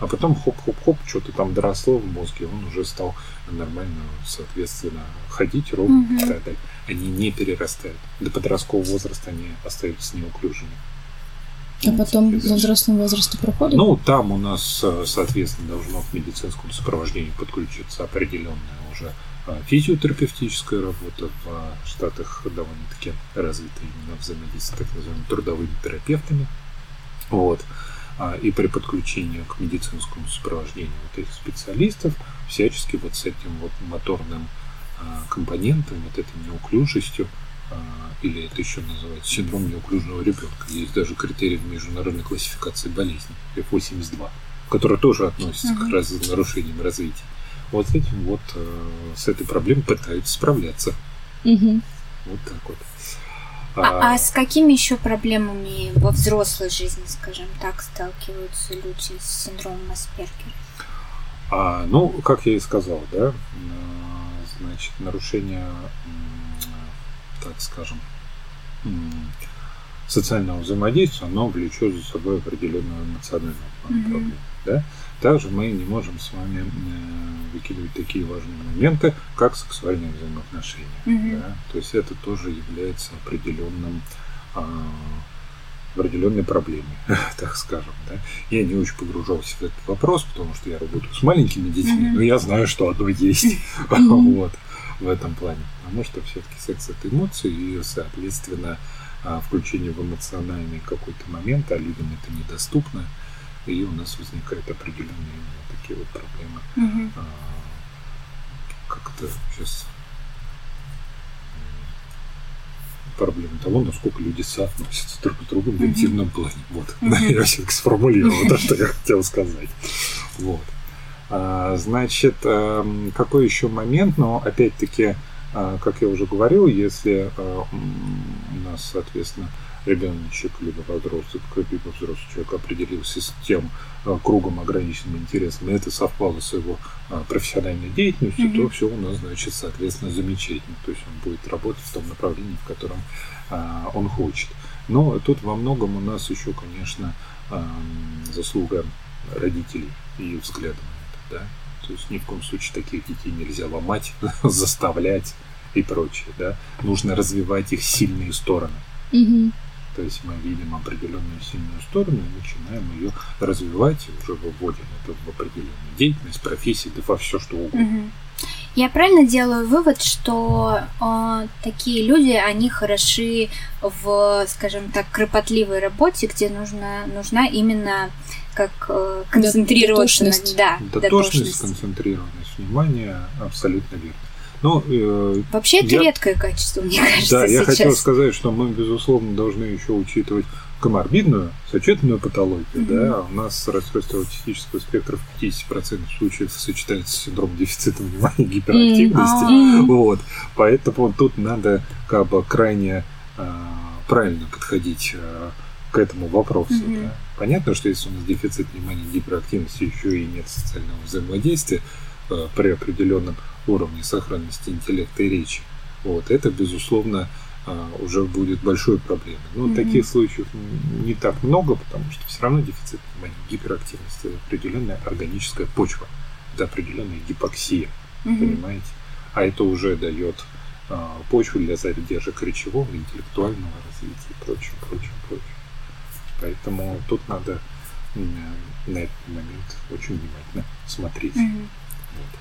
[0.00, 3.14] а потом хоп-хоп-хоп, что-то там доросло в мозге, он уже стал
[3.50, 6.16] нормально, соответственно, ходить ровно mm-hmm.
[6.16, 6.60] и так далее.
[6.86, 7.96] Они не перерастают.
[8.20, 10.70] До подросткового возраста они остаются неуклюжими.
[11.86, 13.76] А потом во взрослом возрасте проходит?
[13.76, 18.58] Ну, там у нас, соответственно, должно в медицинском сопровождении подключиться определенная
[18.90, 19.12] уже
[19.46, 21.30] а, физиотерапевтическая работа.
[21.84, 26.46] В Штатах довольно-таки развита именно взаимодействие с так называемыми трудовыми терапевтами.
[27.30, 27.60] Вот.
[28.18, 32.14] А, и при подключении к медицинскому сопровождению вот этих специалистов
[32.48, 34.48] всячески вот с этим вот моторным
[35.00, 37.28] а, компонентом, вот этой неуклюжестью,
[37.70, 37.76] а,
[38.22, 40.66] или это еще называется синдром неуклюжного ребенка.
[40.68, 44.28] Есть даже критерий в международной классификации болезней, F82,
[44.68, 45.88] который тоже относится uh-huh.
[45.88, 47.22] к раз, нарушениям развития.
[47.70, 48.40] Вот с этим вот,
[49.14, 50.92] с этой проблемой пытаются справляться.
[51.44, 51.80] Uh-huh.
[52.26, 52.78] Вот так вот.
[53.76, 59.90] А, а с какими еще проблемами во взрослой жизни, скажем так, сталкиваются люди с синдромом
[59.92, 60.52] Аспергера?
[61.50, 63.32] А, ну, как я и сказал, да,
[64.58, 65.66] значит, нарушение,
[67.42, 68.00] так скажем,
[70.08, 74.02] социального взаимодействия, оно влечет за собой определенную эмоциональную mm-hmm.
[74.02, 74.32] проблему.
[74.64, 74.84] Да?
[75.20, 80.86] Также мы не можем с вами э, выкидывать такие важные моменты, как сексуальные взаимоотношения.
[81.06, 81.40] Mm-hmm.
[81.40, 81.56] Да?
[81.72, 84.02] То есть это тоже является определенным
[84.54, 84.64] а,
[85.96, 86.84] определенной проблемой,
[87.36, 87.92] так скажем.
[88.08, 88.16] Да?
[88.50, 92.14] Я не очень погружался в этот вопрос, потому что я работаю с маленькими детьми, mm-hmm.
[92.14, 93.44] но я знаю, что одно есть
[93.90, 94.34] mm-hmm.
[94.36, 94.52] вот,
[95.00, 95.62] в этом плане.
[95.84, 98.78] Потому что все-таки секс это эмоции, и, соответственно,
[99.24, 103.04] а, включение в эмоциональный какой-то момент, а людям это недоступно
[103.72, 106.60] и у нас возникают определенные такие вот проблемы.
[106.76, 107.12] Угу.
[107.16, 107.24] А,
[108.88, 109.86] как это сейчас
[113.18, 116.52] проблема того, насколько люди соотносятся друг к другу в интимном плане.
[116.70, 117.32] Вот, mm-hmm.
[117.34, 119.68] я все-таки сформулировал то, что я хотел сказать.
[120.38, 120.62] Вот.
[121.28, 125.16] А, значит, эм, какой еще момент, но опять-таки,
[125.52, 129.50] а, как я уже говорил, если а, у нас, соответственно,
[129.86, 133.70] ребеночек, либо подросток, либо взрослый человек определился с тем
[134.04, 136.78] а, кругом ограниченным интересом, и это совпало с его
[137.10, 138.62] а, профессиональной деятельностью, mm-hmm.
[138.62, 140.76] то все у нас, значит, соответственно, замечательно.
[140.84, 142.98] То есть он будет работать в том направлении, в котором
[143.50, 144.48] а, он хочет.
[144.88, 147.14] Но тут во многом у нас еще, конечно,
[148.32, 148.84] заслуга
[149.34, 151.86] родителей и взгляда на это, да.
[151.86, 154.12] То есть ни в коем случае таких детей нельзя ломать,
[154.42, 155.34] заставлять
[155.74, 156.56] и прочее, да.
[156.82, 158.74] Нужно развивать их сильные стороны.
[159.12, 159.52] Mm-hmm.
[159.98, 165.12] То есть мы видим определенную сильную сторону и начинаем ее развивать и уже выводим это
[165.26, 167.80] в определенную деятельность, профессию, да во все что угодно.
[167.80, 168.10] Угу.
[168.76, 173.48] Я правильно делаю вывод, что э, такие люди, они хороши
[173.82, 178.10] в, скажем так, кропотливой работе, где нужно, нужна именно
[178.54, 180.56] как э, концентрироваться дотошность.
[180.56, 184.27] да, дотошность, дотошность, сконцентрированность внимания, абсолютно верно.
[184.62, 186.02] Ну, э, Вообще это я...
[186.02, 187.40] редкое качество, мне кажется.
[187.40, 190.46] Да, я хотел сказать, что мы, безусловно, должны еще учитывать
[190.80, 192.66] коморбидную, сочетанную патологию.
[192.74, 193.08] Mm-hmm.
[193.08, 193.20] Да?
[193.22, 199.44] У нас расстройство аутистического спектра в 50% случаев сочетается с синдромом дефицита внимания и гиперактивности.
[199.44, 199.86] Mm-hmm.
[199.86, 200.20] Вот.
[200.54, 203.04] Поэтому тут надо как бы крайне
[203.36, 203.52] э,
[204.06, 205.50] правильно подходить э,
[205.90, 206.74] к этому вопросу.
[206.74, 207.02] Mm-hmm.
[207.02, 207.14] Да?
[207.38, 211.80] Понятно, что если у нас дефицит внимания и гиперактивности, еще и нет социального взаимодействия
[212.30, 215.62] э, при определенном уровне сохранности интеллекта и речи,
[216.04, 217.28] вот, это, безусловно,
[217.66, 219.40] а, уже будет большой проблемой.
[219.54, 219.74] Но mm-hmm.
[219.74, 220.46] таких случаев
[221.04, 226.06] не так много, потому что все равно дефицит внимания, гиперактивность это определенная органическая почва,
[226.54, 227.88] это определенная гипоксия,
[228.24, 228.38] mm-hmm.
[228.38, 228.86] понимаете?
[229.34, 230.44] А это уже дает
[230.88, 235.44] а, почву для задержек речевого, интеллектуального развития и прочее, прочее, прочее.
[236.40, 237.60] Поэтому тут надо
[238.14, 241.36] на этот момент очень внимательно смотреть.
[241.36, 241.68] Mm-hmm.
[242.16, 242.40] Вот.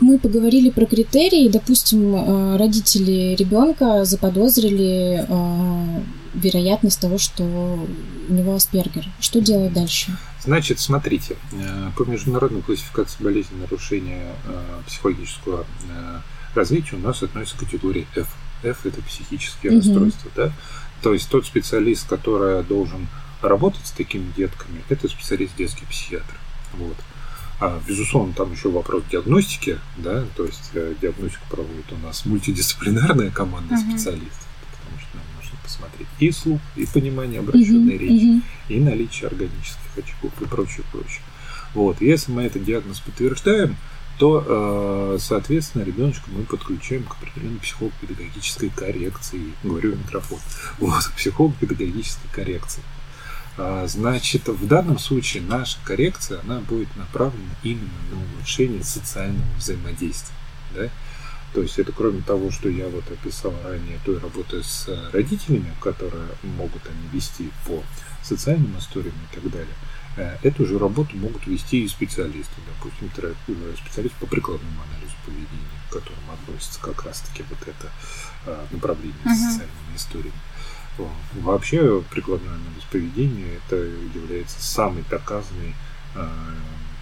[0.00, 1.48] Мы поговорили про критерии.
[1.48, 6.02] Допустим, э, родители ребенка заподозрили э,
[6.34, 9.06] вероятность того, что у него Аспергер.
[9.20, 10.16] Что делать дальше?
[10.44, 14.32] Значит, смотрите, э, по международной классификации болезни нарушения
[14.86, 15.66] психологического
[16.54, 18.28] развития у нас относится категория F.
[18.62, 19.78] F– это психические угу.
[19.80, 20.52] расстройства, да?
[21.02, 23.08] То есть тот специалист, который должен
[23.40, 26.34] работать с такими детками, это специалист детский психиатр.
[26.74, 26.96] Вот.
[27.62, 33.30] А, безусловно, там еще вопрос диагностики, да, то есть э, диагностику проводит у нас мультидисциплинарная
[33.30, 33.90] команда mm-hmm.
[33.90, 37.98] специалистов, потому что нам нужно посмотреть и слух, и понимание обращенной mm-hmm.
[37.98, 38.42] речи, mm-hmm.
[38.68, 41.22] и наличие органических очагов и прочее, прочее.
[41.72, 43.76] Вот, если мы этот диагноз подтверждаем,
[44.18, 49.52] то, э, соответственно, ребеночка мы подключаем к определенной психолого-педагогической коррекции.
[49.62, 50.40] Говорю микрофон.
[50.80, 52.82] Вот, психолого-педагогической коррекции.
[53.58, 60.34] А, значит, в данном случае наша коррекция, она будет направлена именно на улучшение социального взаимодействия.
[60.74, 60.88] Да?
[61.52, 66.28] То есть это кроме того, что я вот описал ранее той работы с родителями, которые
[66.42, 67.82] могут они вести по
[68.22, 69.74] социальным историям и так далее,
[70.16, 75.80] э, эту же работу могут вести и специалисты, допустим, э, специалист по прикладному анализу поведения,
[75.90, 77.90] к которому относится как раз-таки вот это
[78.46, 79.34] э, направление uh-huh.
[79.34, 80.40] социальными историями.
[81.40, 85.74] Вообще прикладной анализ поведения это является самой доказанной
[86.14, 86.28] э,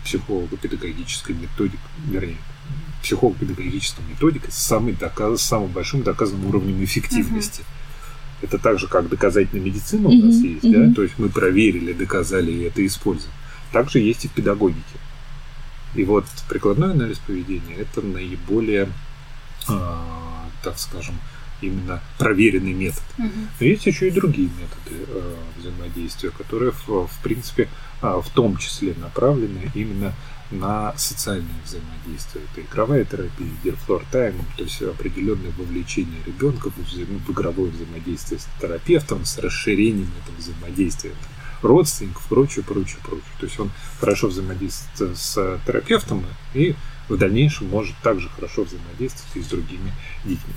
[0.04, 2.38] психолого-педагогической методикой, вернее,
[3.02, 7.62] психолого-педагогической методикой с, самой доказ, с самым большим доказанным уровнем эффективности.
[7.62, 8.44] Uh-huh.
[8.46, 10.46] Это так же, как доказательная медицина у нас uh-huh.
[10.46, 10.86] есть, uh-huh.
[10.88, 13.32] да, то есть мы проверили, доказали и это используем.
[13.72, 14.80] Также есть и в педагогике.
[15.94, 18.88] И вот прикладной анализ поведения это наиболее,
[19.68, 19.96] э,
[20.62, 21.16] так скажем,
[21.60, 23.02] именно проверенный метод.
[23.18, 23.28] Угу.
[23.60, 27.68] Но есть еще и другие методы э, взаимодействия, которые, в, в принципе,
[28.02, 30.12] э, в том числе направлены именно
[30.50, 32.44] на социальное взаимодействие.
[32.52, 37.22] Это игровая терапия, дерфлор тайм, то есть определенное вовлечение ребенка в, взаим...
[37.26, 41.12] в игровое взаимодействие с терапевтом, с расширением этого взаимодействия
[41.62, 43.24] родственников, прочее, прочее, прочее.
[43.38, 43.70] То есть он
[44.00, 46.74] хорошо взаимодействует с терапевтом и
[47.10, 49.92] в дальнейшем может также хорошо взаимодействовать и с другими
[50.24, 50.54] детьми.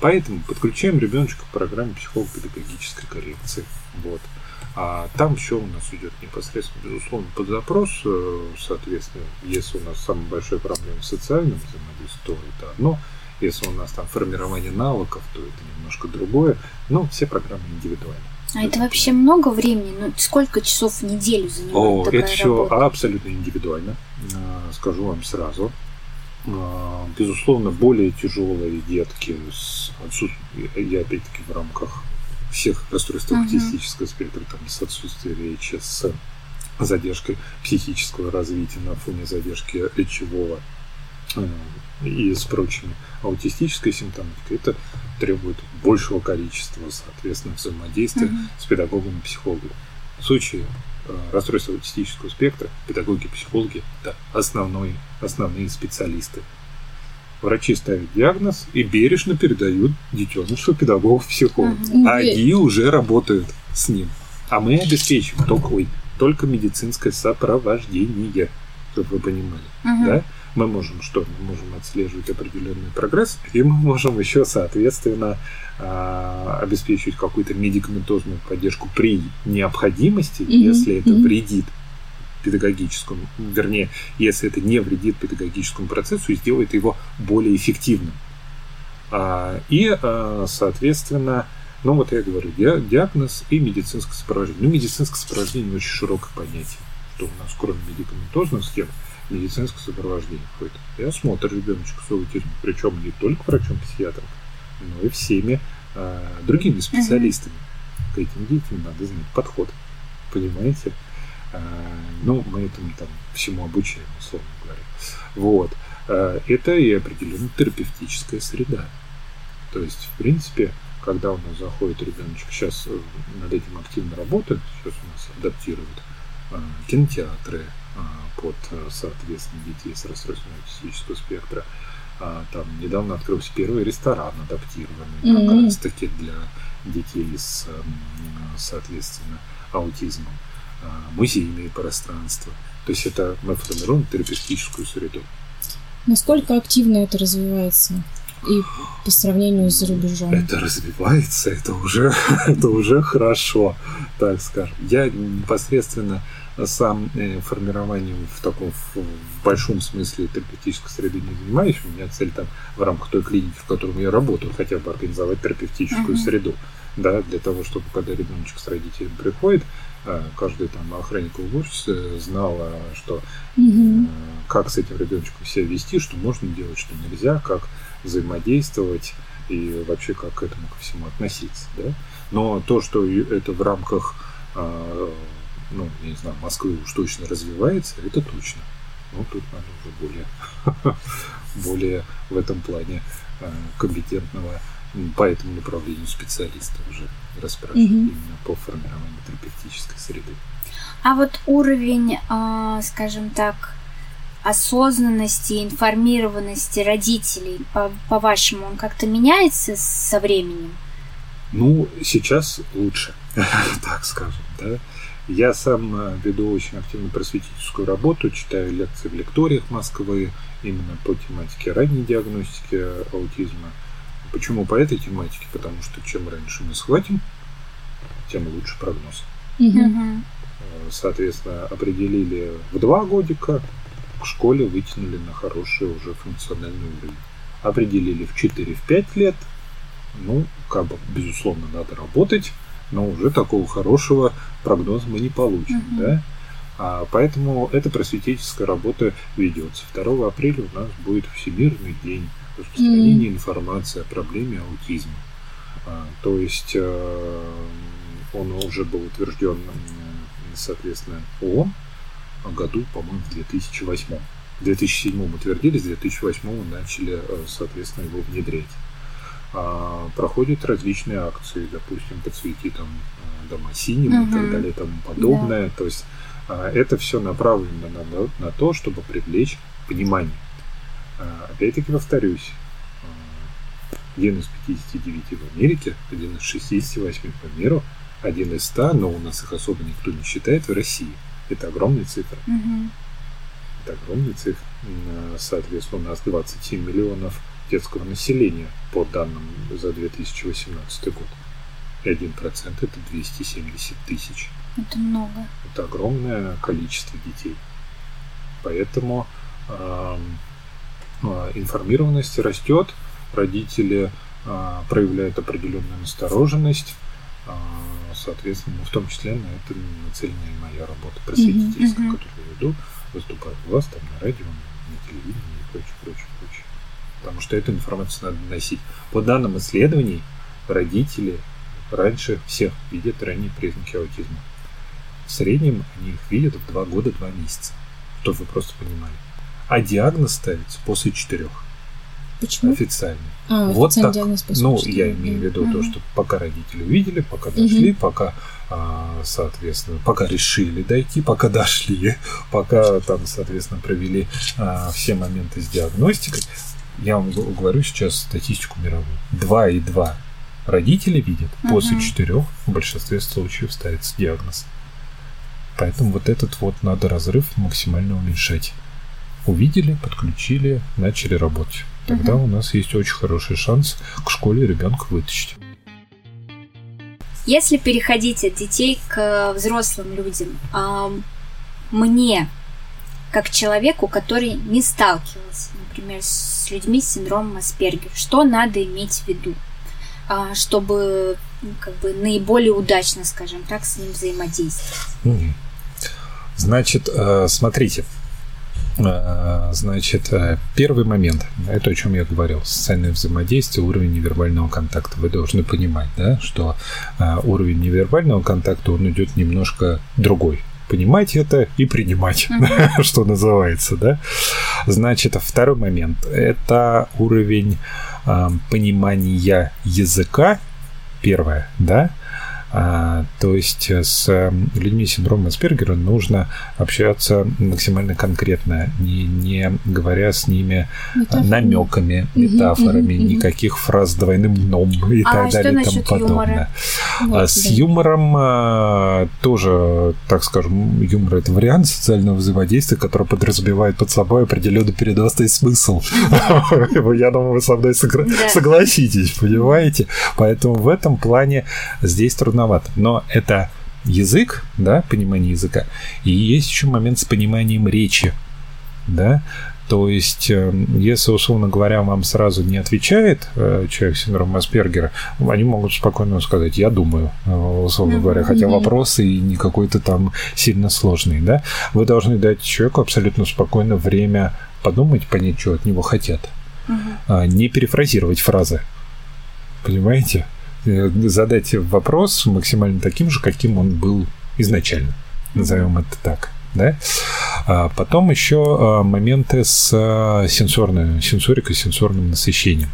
[0.00, 3.64] Поэтому подключаем ребеночка к программе психолого-педагогической коррекции.
[4.04, 4.20] Вот.
[4.76, 7.90] А там еще у нас идет непосредственно, безусловно, под запрос.
[8.04, 12.98] Э, соответственно, если у нас самая большая проблема в социальном взаимодействии, то это одно.
[13.40, 16.56] Если у нас там формирование навыков, то это немножко другое.
[16.88, 18.20] Но все программы индивидуальны.
[18.54, 19.94] А это вообще много времени?
[19.98, 23.96] Ну, сколько часов в неделю занимает О, такая это все абсолютно индивидуально.
[24.32, 25.72] Э, скажу вам сразу.
[26.48, 32.04] А, безусловно, более тяжелые детки с отсутствием, я опять-таки в рамках
[32.52, 33.42] всех расстройств uh-huh.
[33.42, 36.12] аутистического спектра, там, с отсутствием речи, с
[36.78, 40.60] задержкой психического развития на фоне задержки речевого
[41.34, 41.48] э,
[42.04, 44.76] и с прочими аутистической симптоматикой, это
[45.18, 48.60] требует большего количества, соответственно, взаимодействия uh-huh.
[48.60, 49.70] с педагогом и психологом.
[50.18, 50.64] В случае
[51.08, 56.42] Э, расстройства аутистического спектра, педагоги, психологи– это основной, основные специалисты.
[57.42, 61.78] Врачи ставят диагноз и бережно передают детенышу педагогов, психологов.
[61.90, 62.08] Uh-huh.
[62.08, 64.08] Они уже работают с ним.
[64.48, 65.86] А мы обеспечиваем только, ой,
[66.18, 68.48] только медицинское сопровождение,
[68.92, 69.62] чтобы вы понимали.
[69.84, 70.06] Uh-huh.
[70.06, 70.24] Да?
[70.56, 71.24] Мы можем что?
[71.38, 75.36] Мы можем отслеживать определенный прогресс, и мы можем еще, соответственно,
[75.78, 80.56] а, обеспечивать какую-то медикаментозную поддержку при необходимости, mm-hmm.
[80.56, 81.22] если это mm-hmm.
[81.22, 81.66] вредит
[82.42, 88.14] педагогическому, вернее, если это не вредит педагогическому процессу и сделает его более эффективным.
[89.10, 91.46] А, и, а, соответственно,
[91.84, 94.68] ну вот я говорю, диагноз и медицинское сопровождение.
[94.68, 96.78] Ну, медицинское сопровождение очень широкое понятие,
[97.14, 98.88] что у нас кроме медикаментозных схем
[99.30, 100.74] медицинское сопровождение входит.
[100.98, 104.26] И осмотр ребеночка с аутизмом, причем не только врачом-психиатром,
[104.80, 105.60] но и всеми
[105.94, 107.54] э, другими специалистами.
[107.54, 108.14] Uh-huh.
[108.14, 109.68] К этим детям надо знать подход.
[110.32, 110.92] Понимаете?
[111.52, 111.60] Э,
[112.22, 114.80] ну, мы этому там всему обучаем, условно говоря.
[115.34, 115.72] Вот.
[116.08, 118.86] Э, это и определенная терапевтическая среда.
[119.72, 120.72] То есть, в принципе,
[121.04, 122.98] когда у нас заходит ребеночек, сейчас э,
[123.40, 126.02] над этим активно работают, сейчас у нас адаптируют
[126.50, 127.64] э, кинотеатры
[128.36, 131.64] под, э, соответственно, детей с расстройством аутистического спектра,
[132.18, 135.46] а, там недавно открылся первый ресторан адаптированный mm-hmm.
[135.46, 136.34] как раз таки для
[136.84, 137.66] детей с,
[138.56, 139.38] соответственно,
[139.72, 140.32] аутизмом.
[140.82, 142.52] А, музейные пространства.
[142.84, 145.22] То есть это мы формируем терапевтическую среду.
[146.06, 147.94] Насколько активно это развивается?
[148.48, 148.60] И
[149.04, 150.32] по сравнению с рубежом.
[150.32, 152.12] Это развивается, это уже,
[152.46, 153.74] это уже хорошо,
[154.18, 154.76] так скажем.
[154.88, 156.22] Я непосредственно
[156.64, 161.76] сам э, формированием в таком в, в большом смысле терапевтической среды не занимаюсь.
[161.84, 162.46] У меня цель там
[162.76, 166.24] в рамках той клиники, в которой я работаю, хотя бы организовать терапевтическую uh-huh.
[166.24, 166.54] среду.
[166.96, 169.62] да, для того, чтобы когда ребеночек с родителем приходит,
[170.06, 172.58] э, каждый там охранник уборщицы знал,
[172.94, 173.20] что
[173.56, 174.08] угу.
[174.48, 177.68] как с этим ребеночком себя вести, что можно делать, что нельзя, как
[178.02, 179.14] взаимодействовать
[179.48, 181.92] и вообще как к этому ко всему относиться, да.
[182.30, 184.14] Но то, что это в рамках,
[185.70, 188.62] ну, я не знаю, Москвы уж точно развивается, это точно.
[189.12, 190.96] Ну, тут надо уже более,
[191.64, 193.02] более в этом плане
[193.40, 194.60] а, компетентного
[195.14, 197.06] по этому направлению специалиста уже
[197.40, 197.94] расспрашивать угу.
[197.94, 200.34] именно по формированию терапевтической среды.
[201.02, 203.74] А вот уровень, а, скажем так,
[204.42, 210.72] осознанности, информированности родителей, по- по-вашему, он как-то меняется со временем?
[211.52, 213.12] Ну, сейчас лучше,
[213.82, 214.78] так скажем, да.
[215.28, 220.30] Я сам э, веду очень активно просветительскую работу, читаю лекции в лекториях Москвы
[220.62, 222.80] именно по тематике ранней диагностики
[223.12, 223.70] аутизма.
[224.30, 225.46] Почему по этой тематике?
[225.52, 227.20] Потому что чем раньше мы схватим,
[228.30, 229.24] тем лучше прогноз.
[229.58, 230.22] Угу.
[230.90, 233.60] Соответственно, определили в два годика,
[234.20, 237.16] к школе вытянули на хороший уже функциональный уровень.
[237.62, 239.34] Определили в 4-5 лет,
[240.20, 242.52] ну, как бы, безусловно, надо работать,
[242.90, 244.32] но уже такого хорошего
[244.62, 245.98] прогноза мы не получим, uh-huh.
[245.98, 246.22] да.
[246.78, 249.84] А, поэтому эта просветительская работа ведется.
[249.94, 252.28] 2 апреля у нас будет Всемирный день
[252.58, 253.32] распространения mm.
[253.32, 255.12] информации о проблеме аутизма.
[255.86, 257.44] А, то есть э,
[258.34, 259.58] он уже был утвержден,
[260.54, 261.72] соответственно, ООН
[262.54, 264.18] году, по-моему, в 2008.
[264.60, 268.64] В 2007 утвердили, с 2008 начали, э, соответственно, его внедрять.
[269.52, 274.28] А, проходят различные акции, допустим, подсвети там э, дома синим угу.
[274.28, 275.64] и так далее и тому подобное.
[275.68, 275.72] Да.
[275.76, 276.04] То есть
[276.48, 280.36] а, это все направлено на, на то, чтобы привлечь внимание.
[281.18, 282.52] А, опять-таки повторюсь,
[284.16, 287.82] один из 59 в Америке, один из 68 по миру,
[288.22, 291.12] один из 100, но у нас их особо никто не считает в России.
[291.48, 292.38] Это огромные цифры.
[292.46, 292.90] Угу.
[293.84, 294.64] Это огромные цифры.
[295.38, 297.40] Соответственно, у нас 27 миллионов
[297.70, 301.26] детского населения по данным за 2018 год.
[302.04, 304.50] И 1% это 270 тысяч.
[304.76, 305.46] Это много.
[305.64, 307.56] Это огромное количество детей.
[308.62, 309.26] Поэтому
[309.68, 310.18] э,
[311.54, 312.94] информированность растет,
[313.32, 314.10] родители
[314.44, 316.94] э, проявляют определенную настороженность.
[317.46, 317.52] Э,
[318.14, 322.12] соответственно, в том числе на это нацелена и моя работа просветительская, mm-hmm.
[322.12, 322.74] которую я веду,
[323.14, 326.25] выступаю у вас там на радио, на телевидении и прочее, прочее.
[327.26, 328.78] Потому что эту информацию надо носить.
[329.10, 330.22] По данным исследований,
[330.68, 331.40] родители
[331.90, 334.38] раньше всех видят ранние признаки аутизма.
[335.26, 337.72] В среднем они их видят в 2 года 2 месяца,
[338.22, 339.12] чтобы вы просто понимали.
[339.66, 341.50] А диагноз ставится после четырех.
[342.40, 342.74] Почему?
[342.74, 343.18] Официально.
[343.48, 344.12] А, вот так.
[344.12, 344.96] Диагноз после ну, 4.
[344.96, 345.72] я имею в виду mm-hmm.
[345.72, 347.96] то, что пока родители увидели, пока дошли, mm-hmm.
[347.96, 348.34] пока,
[348.70, 352.16] а, соответственно, пока решили дойти, пока дошли,
[352.52, 356.42] пока там, соответственно, провели а, все моменты с диагностикой.
[356.98, 359.06] Я вам говорю сейчас статистику мировую.
[359.32, 360.14] 2,2
[360.66, 361.68] родители видят, mm-hmm.
[361.68, 364.66] после 4 в большинстве случаев ставится диагноз.
[365.78, 368.72] Поэтому вот этот вот надо разрыв максимально уменьшать.
[369.46, 371.84] Увидели, подключили, начали работать.
[372.06, 372.44] Тогда угу.
[372.44, 375.56] у нас есть очень хороший шанс к школе ребенка вытащить.
[377.46, 380.58] Если переходить от детей к взрослым людям,
[381.92, 382.48] мне,
[383.30, 389.28] как человеку, который не сталкивался, например, с людьми с синдромом Аспергера, что надо иметь в
[389.28, 389.54] виду,
[390.28, 395.54] а, чтобы ну, как бы наиболее удачно, скажем так, с ним взаимодействовать?
[396.56, 398.04] Значит, э, смотрите,
[398.98, 405.18] э, Значит, э, первый момент, это о чем я говорил, социальное взаимодействие, уровень невербального контакта.
[405.18, 406.76] Вы должны понимать, да, что
[407.44, 410.62] уровень невербального контакта, он идет немножко другой.
[410.88, 413.02] Понимать это и принимать, mm-hmm.
[413.02, 414.18] что называется, да.
[414.86, 417.78] Значит, второй момент, это уровень
[418.70, 420.58] понимания языка,
[421.22, 422.10] первое, да,
[423.40, 430.32] то есть с эм, людьми с синдромом Аспергера нужно общаться максимально конкретно, не, не говоря
[430.32, 431.48] с ними Метафоры.
[431.48, 436.02] намеками, метафорами, угу, угу, никаких фраз с двойным дном и а так далее и тому
[436.02, 436.68] подобное.
[437.22, 437.70] Вот, а с да.
[437.70, 444.92] юмором а, тоже, так скажем, юмор это вариант социального взаимодействия, который подразумевает под собой определенный
[444.92, 446.02] переносный смысл.
[446.90, 450.06] Я думаю, вы со мной согласитесь, понимаете?
[450.36, 451.64] Поэтому в этом плане
[452.02, 452.90] здесь трудно сложновато.
[452.96, 453.70] Но это
[454.04, 455.84] язык, да, понимание языка,
[456.24, 458.32] и есть еще момент с пониманием речи,
[459.08, 459.42] да,
[459.88, 465.12] То есть, э, если, условно говоря, вам сразу не отвечает э, человек с синдромом Аспергера,
[465.38, 470.32] они могут спокойно сказать, я думаю, э, условно говоря, хотя вопросы и не какой-то там
[470.56, 471.62] сильно сложный, да.
[471.94, 474.52] Вы должны дать человеку абсолютно спокойно время
[474.82, 476.40] подумать, понять, что от него хотят.
[476.88, 477.46] Uh-huh.
[477.46, 478.80] Не перефразировать фразы.
[479.84, 480.46] Понимаете?
[480.86, 484.26] Задать вопрос максимально таким же, каким он был
[484.58, 485.14] изначально.
[485.54, 486.96] Назовем это так да.
[487.66, 492.90] А потом еще а, моменты с а, сенсорной, сенсорикой, сенсорным насыщением.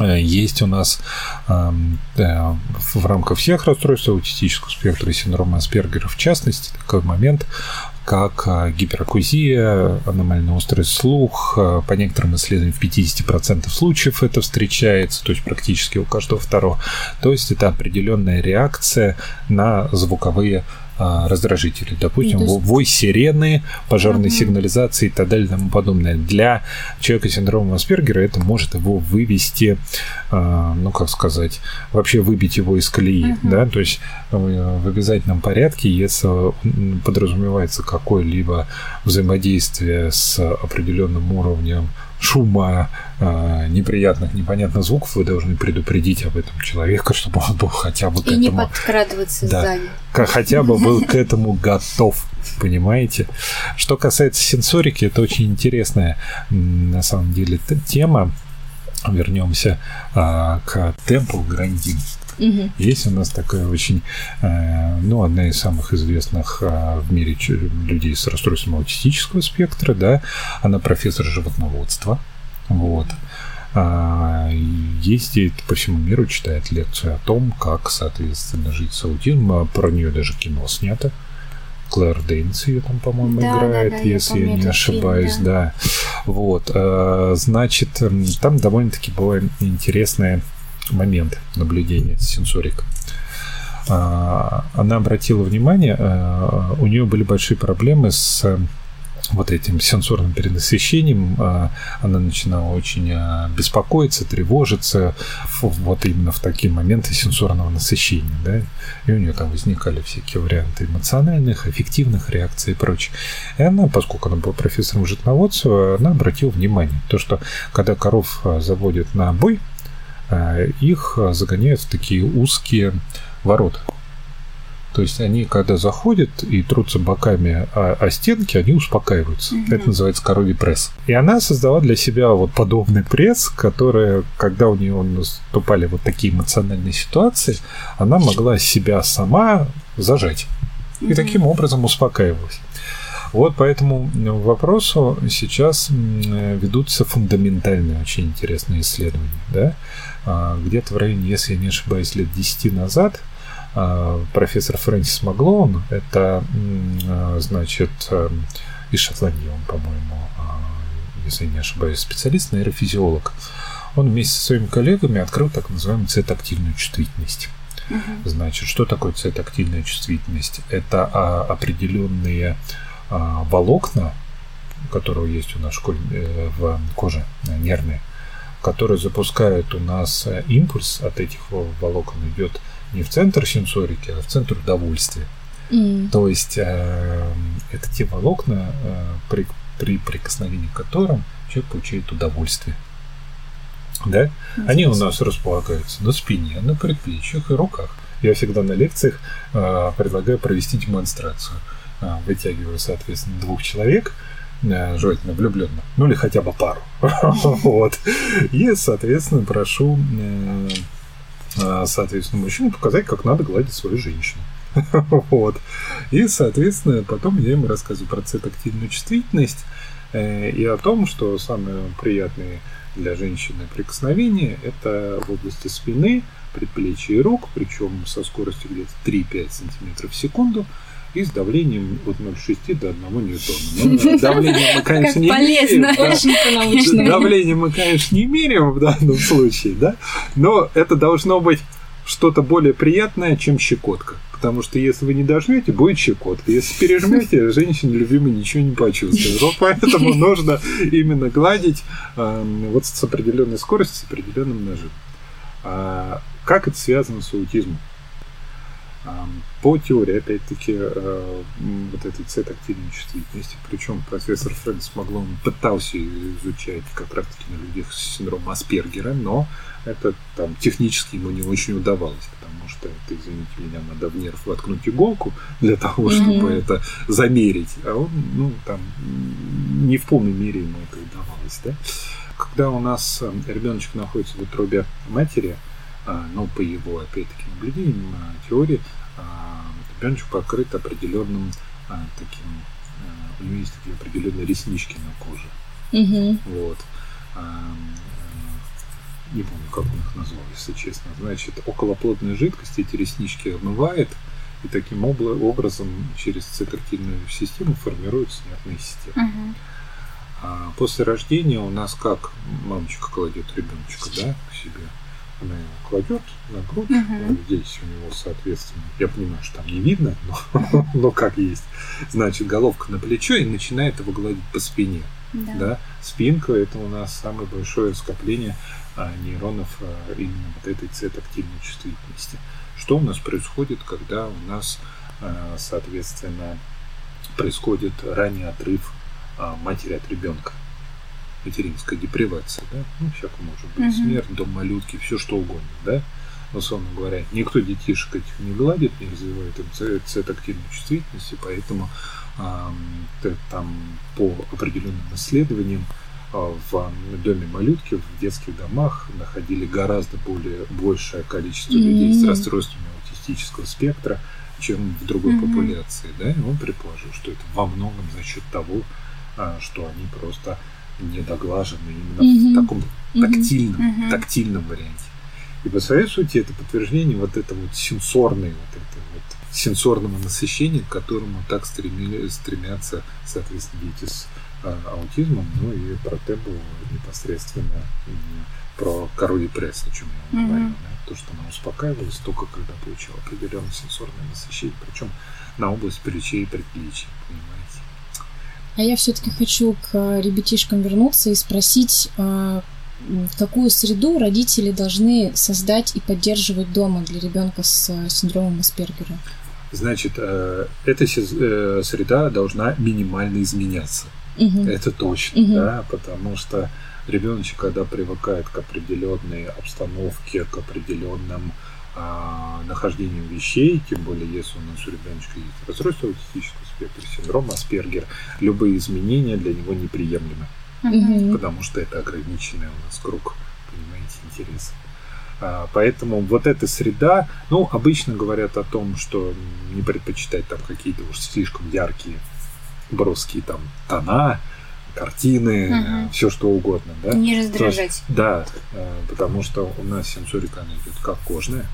[0.00, 1.00] Э, есть у нас
[1.46, 7.46] в рамках всех расстройств аутистического спектра и синдрома Аспергера, в частности, такой момент,
[8.04, 8.46] как
[8.76, 11.54] гиперакузия, аномальный острый слух.
[11.56, 16.78] По некоторым исследованиям в 50% случаев это встречается, то есть практически у каждого второго.
[17.22, 19.16] То есть это определенная реакция
[19.48, 20.64] на звуковые
[20.96, 21.96] а, раздражители.
[22.00, 22.60] Допустим, есть...
[22.60, 24.34] вой сирены, пожарной угу.
[24.34, 26.14] сигнализации и так далее и тому подобное.
[26.14, 26.62] Для
[27.00, 29.76] человека с синдромом Аспергера это может его вывести,
[30.30, 31.60] а, ну, как сказать,
[31.92, 33.38] вообще выбить его из колеи, угу.
[33.42, 36.28] да, то есть э, в обязательном порядке, если
[37.04, 38.68] подразумевается какое-либо
[39.04, 41.88] взаимодействие с определенным уровнем
[42.20, 42.90] шума,
[43.20, 48.22] э, неприятных, непонятных звуков, вы должны предупредить об этом человека, чтобы он был хотя бы
[48.22, 48.40] к И этому...
[48.40, 49.88] не подкрадываться да, сзади.
[50.12, 52.24] Хотя бы был к этому готов,
[52.60, 53.26] понимаете?
[53.76, 56.16] Что касается сенсорики, это очень интересная,
[56.50, 58.32] на самом деле, тема.
[59.06, 59.78] Вернемся
[60.14, 61.98] а, к темпу грандин.
[62.38, 62.70] Угу.
[62.78, 64.02] Есть у нас такая очень,
[64.42, 67.36] э, ну, одна из самых известных э, в мире
[67.86, 70.22] людей с расстройством аутистического спектра, да,
[70.62, 72.18] она профессор животноводства,
[72.68, 73.06] вот.
[73.76, 74.50] А,
[75.02, 79.66] ездит по всему миру, читает лекции о том, как, соответственно, жить с аутизмом.
[79.66, 81.10] Про нее даже кино снято.
[81.90, 85.32] Клэр Дейнс ее там, по-моему, да, играет, да, да, если я, помню, я не ошибаюсь,
[85.32, 85.52] фильм, да.
[85.52, 85.74] да.
[86.26, 88.02] Вот, э, значит,
[88.40, 90.40] там довольно-таки была интересная
[90.90, 92.84] момент наблюдения сенсорик.
[93.88, 98.58] А, она обратила внимание, а, у нее были большие проблемы с
[99.32, 101.70] вот этим сенсорным перенасыщением, а,
[102.02, 103.12] она начинала очень
[103.56, 105.14] беспокоиться, тревожиться
[105.60, 108.60] вот именно в такие моменты сенсорного насыщения, да,
[109.06, 113.14] и у нее там возникали всякие варианты эмоциональных, аффективных реакций и прочее.
[113.58, 117.40] И она, поскольку она была профессором животноводства, она обратила внимание, то, что
[117.72, 119.73] когда коров заводят на бой, Э,
[120.80, 122.92] их загоняют в такие узкие
[123.42, 123.80] ворота.
[124.94, 129.56] То есть они, когда заходят и трутся боками о, о стенки, они успокаиваются.
[129.56, 129.74] Mm-hmm.
[129.74, 130.92] Это называется коровий пресс.
[131.08, 136.32] И она создала для себя вот подобный пресс, который, когда у нее наступали вот такие
[136.32, 137.58] эмоциональные ситуации,
[137.98, 139.66] она могла себя сама
[139.96, 140.46] зажать.
[141.00, 141.14] И mm-hmm.
[141.16, 142.60] таким образом успокаивалась.
[143.34, 144.08] Вот по этому
[144.44, 149.28] вопросу сейчас ведутся фундаментальные, очень интересные исследования.
[149.52, 149.74] Да?
[150.24, 153.20] А, где-то в районе, если я не ошибаюсь, лет 10 назад
[153.74, 156.44] а, профессор Фрэнсис Маглоун, это,
[157.08, 157.90] а, значит,
[158.92, 160.14] из Шотландии он, по-моему,
[161.24, 163.32] если я не ошибаюсь, специалист, нейрофизиолог,
[163.96, 167.48] он вместе со своими коллегами открыл так называемую цветоактивную чувствительность.
[167.90, 168.28] Угу.
[168.28, 170.60] Значит, что такое цветоактивная чувствительность?
[170.70, 172.56] Это а, определенные а,
[173.50, 174.12] волокна,
[174.90, 177.24] которые есть у нас в, школе, э, в коже,
[177.58, 178.00] нервные,
[178.62, 182.60] который запускает у нас э, импульс от этих волокон идет
[182.92, 185.26] не в центр сенсорики, а в центр удовольствия.
[185.70, 186.10] Mm.
[186.10, 187.32] То есть э,
[187.72, 189.46] это те волокна, э, при,
[189.78, 192.76] при прикосновении к которым человек получает удовольствие.
[194.06, 194.24] Да?
[194.24, 194.68] Mm.
[194.68, 197.96] Они у нас располагаются на спине, на предплечьях и руках.
[198.22, 199.18] Я всегда на лекциях
[199.52, 201.56] э, предлагаю провести демонстрацию.
[201.56, 201.83] Э,
[202.26, 204.14] вытягиваю, соответственно, двух человек,
[204.70, 206.80] Э, желательно влюбленно, ну или хотя бы пару.
[207.00, 207.98] вот.
[208.52, 210.68] И, соответственно, прошу э,
[211.58, 214.42] э, соответственно, мужчину показать, как надо гладить свою женщину.
[215.30, 215.60] вот.
[216.10, 219.64] И, соответственно, потом я ему рассказываю про цветоактивную чувствительность
[220.12, 222.60] и о том, что самые приятные
[222.94, 226.22] для женщины прикосновения это в области спины,
[226.54, 230.64] предплечья и рук, причем со скоростью где-то 3-5 см в секунду
[231.14, 234.02] и с давлением от 0,6 до 1 ньютона.
[234.02, 237.06] Ну, давление мы, конечно, не меряем.
[237.06, 239.96] Давление мы, конечно, не меряем в данном случае, да,
[240.36, 241.60] но это должно быть
[242.06, 244.16] что-то более приятное, чем щекотка.
[244.32, 246.52] Потому что если вы не дожмете, будет щекотка.
[246.52, 249.40] Если пережмете, женщине любимой ничего не почувствует.
[249.40, 250.60] Вот поэтому нужно
[250.92, 251.82] именно гладить
[252.16, 254.90] э, вот с определенной скоростью, с определенным нажимом.
[255.62, 257.78] А как это связано с аутизмом?
[259.62, 261.42] По теории, опять-таки, э,
[261.92, 268.16] вот этой C-тактильной чувствительности, причем профессор Фрэнсис Маглон пытался изучать как раз-таки на людях с
[268.16, 269.46] синдромом Аспергера, но
[269.84, 274.46] это там технически ему не очень удавалось, потому что это, извините меня, надо в нерв
[274.46, 276.58] воткнуть иголку для того, чтобы mm-hmm.
[276.58, 278.80] это замерить, а он, ну, там,
[279.86, 281.74] не в полной мере ему это удавалось, да.
[282.38, 285.56] Когда у нас э, ребеночек находится в утробе матери,
[286.06, 288.80] но по его, опять-таки, наблюдениям, а, теории,
[289.16, 289.62] а,
[289.96, 291.50] ребеночек покрыт определенным
[292.18, 292.44] таким,
[293.40, 295.48] у него есть такие определенные реснички на коже.
[295.92, 296.38] Угу.
[296.46, 296.78] Вот.
[299.32, 301.10] Не помню, как он их назвал, если честно.
[301.18, 304.08] Значит, околоплодная жидкость эти реснички омывает,
[304.62, 309.28] и таким образом через цитартильную систему формируется нервная система.
[309.28, 309.54] Угу.
[310.42, 312.32] А после рождения у нас как
[312.66, 314.88] мамочка кладет ребеночка, да, к себе
[315.44, 317.28] она его кладет на грудь, uh-huh.
[317.28, 320.14] вот здесь у него, соответственно, я понимаю, что там не видно,
[320.72, 321.64] но, но как есть,
[322.10, 325.02] значит, головка на плечо и начинает его гладить по спине.
[325.32, 325.54] Да.
[325.54, 325.78] да?
[326.00, 328.56] Спинка– это у нас самое большое скопление
[328.96, 332.38] а, нейронов а, именно вот этой C-тактильной чувствительности.
[332.78, 334.78] Что у нас происходит, когда у нас,
[335.20, 336.56] а, соответственно,
[337.36, 338.92] происходит ранний отрыв
[339.38, 340.52] а, матери от ребенка?
[341.44, 344.04] Материнская депривация, да, ну, всякое может быть, угу.
[344.04, 346.02] смерть, дом малютки, все что угодно, да,
[346.54, 349.66] но, условно говоря, никто детишек этих не гладит, не развивает им
[350.06, 351.90] цветоактивной чувствительности, поэтому
[352.38, 353.76] э, там
[354.16, 355.84] по определенным исследованиям
[356.32, 356.92] э, в
[357.24, 361.76] доме малютки, в детских домах находили гораздо более большее количество mm-hmm.
[361.76, 364.20] людей с расстройствами аутистического спектра,
[364.60, 365.40] чем в другой mm-hmm.
[365.40, 368.82] популяции, да, и он предположил, что это во многом за счет того,
[369.36, 370.56] а, что они просто
[370.98, 372.52] недоглажены именно mm-hmm.
[372.52, 372.82] в таком
[373.14, 374.10] тактильном, mm-hmm.
[374.10, 375.04] тактильном варианте.
[375.64, 380.80] И по своей сути это подтверждение вот этого вот сенсорной, вот это вот сенсорного насыщения,
[380.80, 384.26] к которому так стремили, стремятся, соответственно, дети с
[384.62, 386.50] а, аутизмом, ну и про Тебу
[386.92, 387.82] непосредственно
[388.76, 390.48] про король пресс, о чем я вам mm-hmm.
[390.48, 390.94] говорил, да?
[391.06, 395.10] то, что она успокаивалась только когда получила определенное сенсорное насыщение, причем
[395.58, 397.53] на область плечей и предплечий, понимаете.
[398.76, 402.62] А я все-таки хочу к ребятишкам вернуться и спросить, а,
[403.38, 409.18] какую среду родители должны создать и поддерживать дома для ребенка с синдромом Аспергера?
[409.72, 414.06] Значит, э, эта э, среда должна минимально изменяться.
[414.38, 414.68] Угу.
[414.68, 415.54] Это точно, угу.
[415.54, 416.70] да, потому что
[417.06, 421.52] ребеночек, когда привыкает к определенной обстановке, к определенным
[421.96, 427.50] а, нахождением вещей, тем более если у нас у ребеночка есть расстройство аутистического спектра, синдром
[427.50, 428.04] Аспергер,
[428.40, 430.46] любые изменения для него неприемлемы,
[430.82, 431.32] mm-hmm.
[431.32, 433.36] потому что это ограниченный у нас круг,
[433.70, 434.74] понимаете, интересов.
[435.40, 439.32] А, поэтому вот эта среда, ну, обычно говорят о том, что
[439.72, 442.16] не предпочитать там какие-то уж слишком яркие,
[442.90, 444.40] броские там тона,
[444.94, 446.12] картины, угу.
[446.12, 447.12] все что угодно, да.
[447.12, 447.86] Не раздражать.
[447.86, 451.66] Есть, да, э, потому что у нас сенсорика она идет как кожная,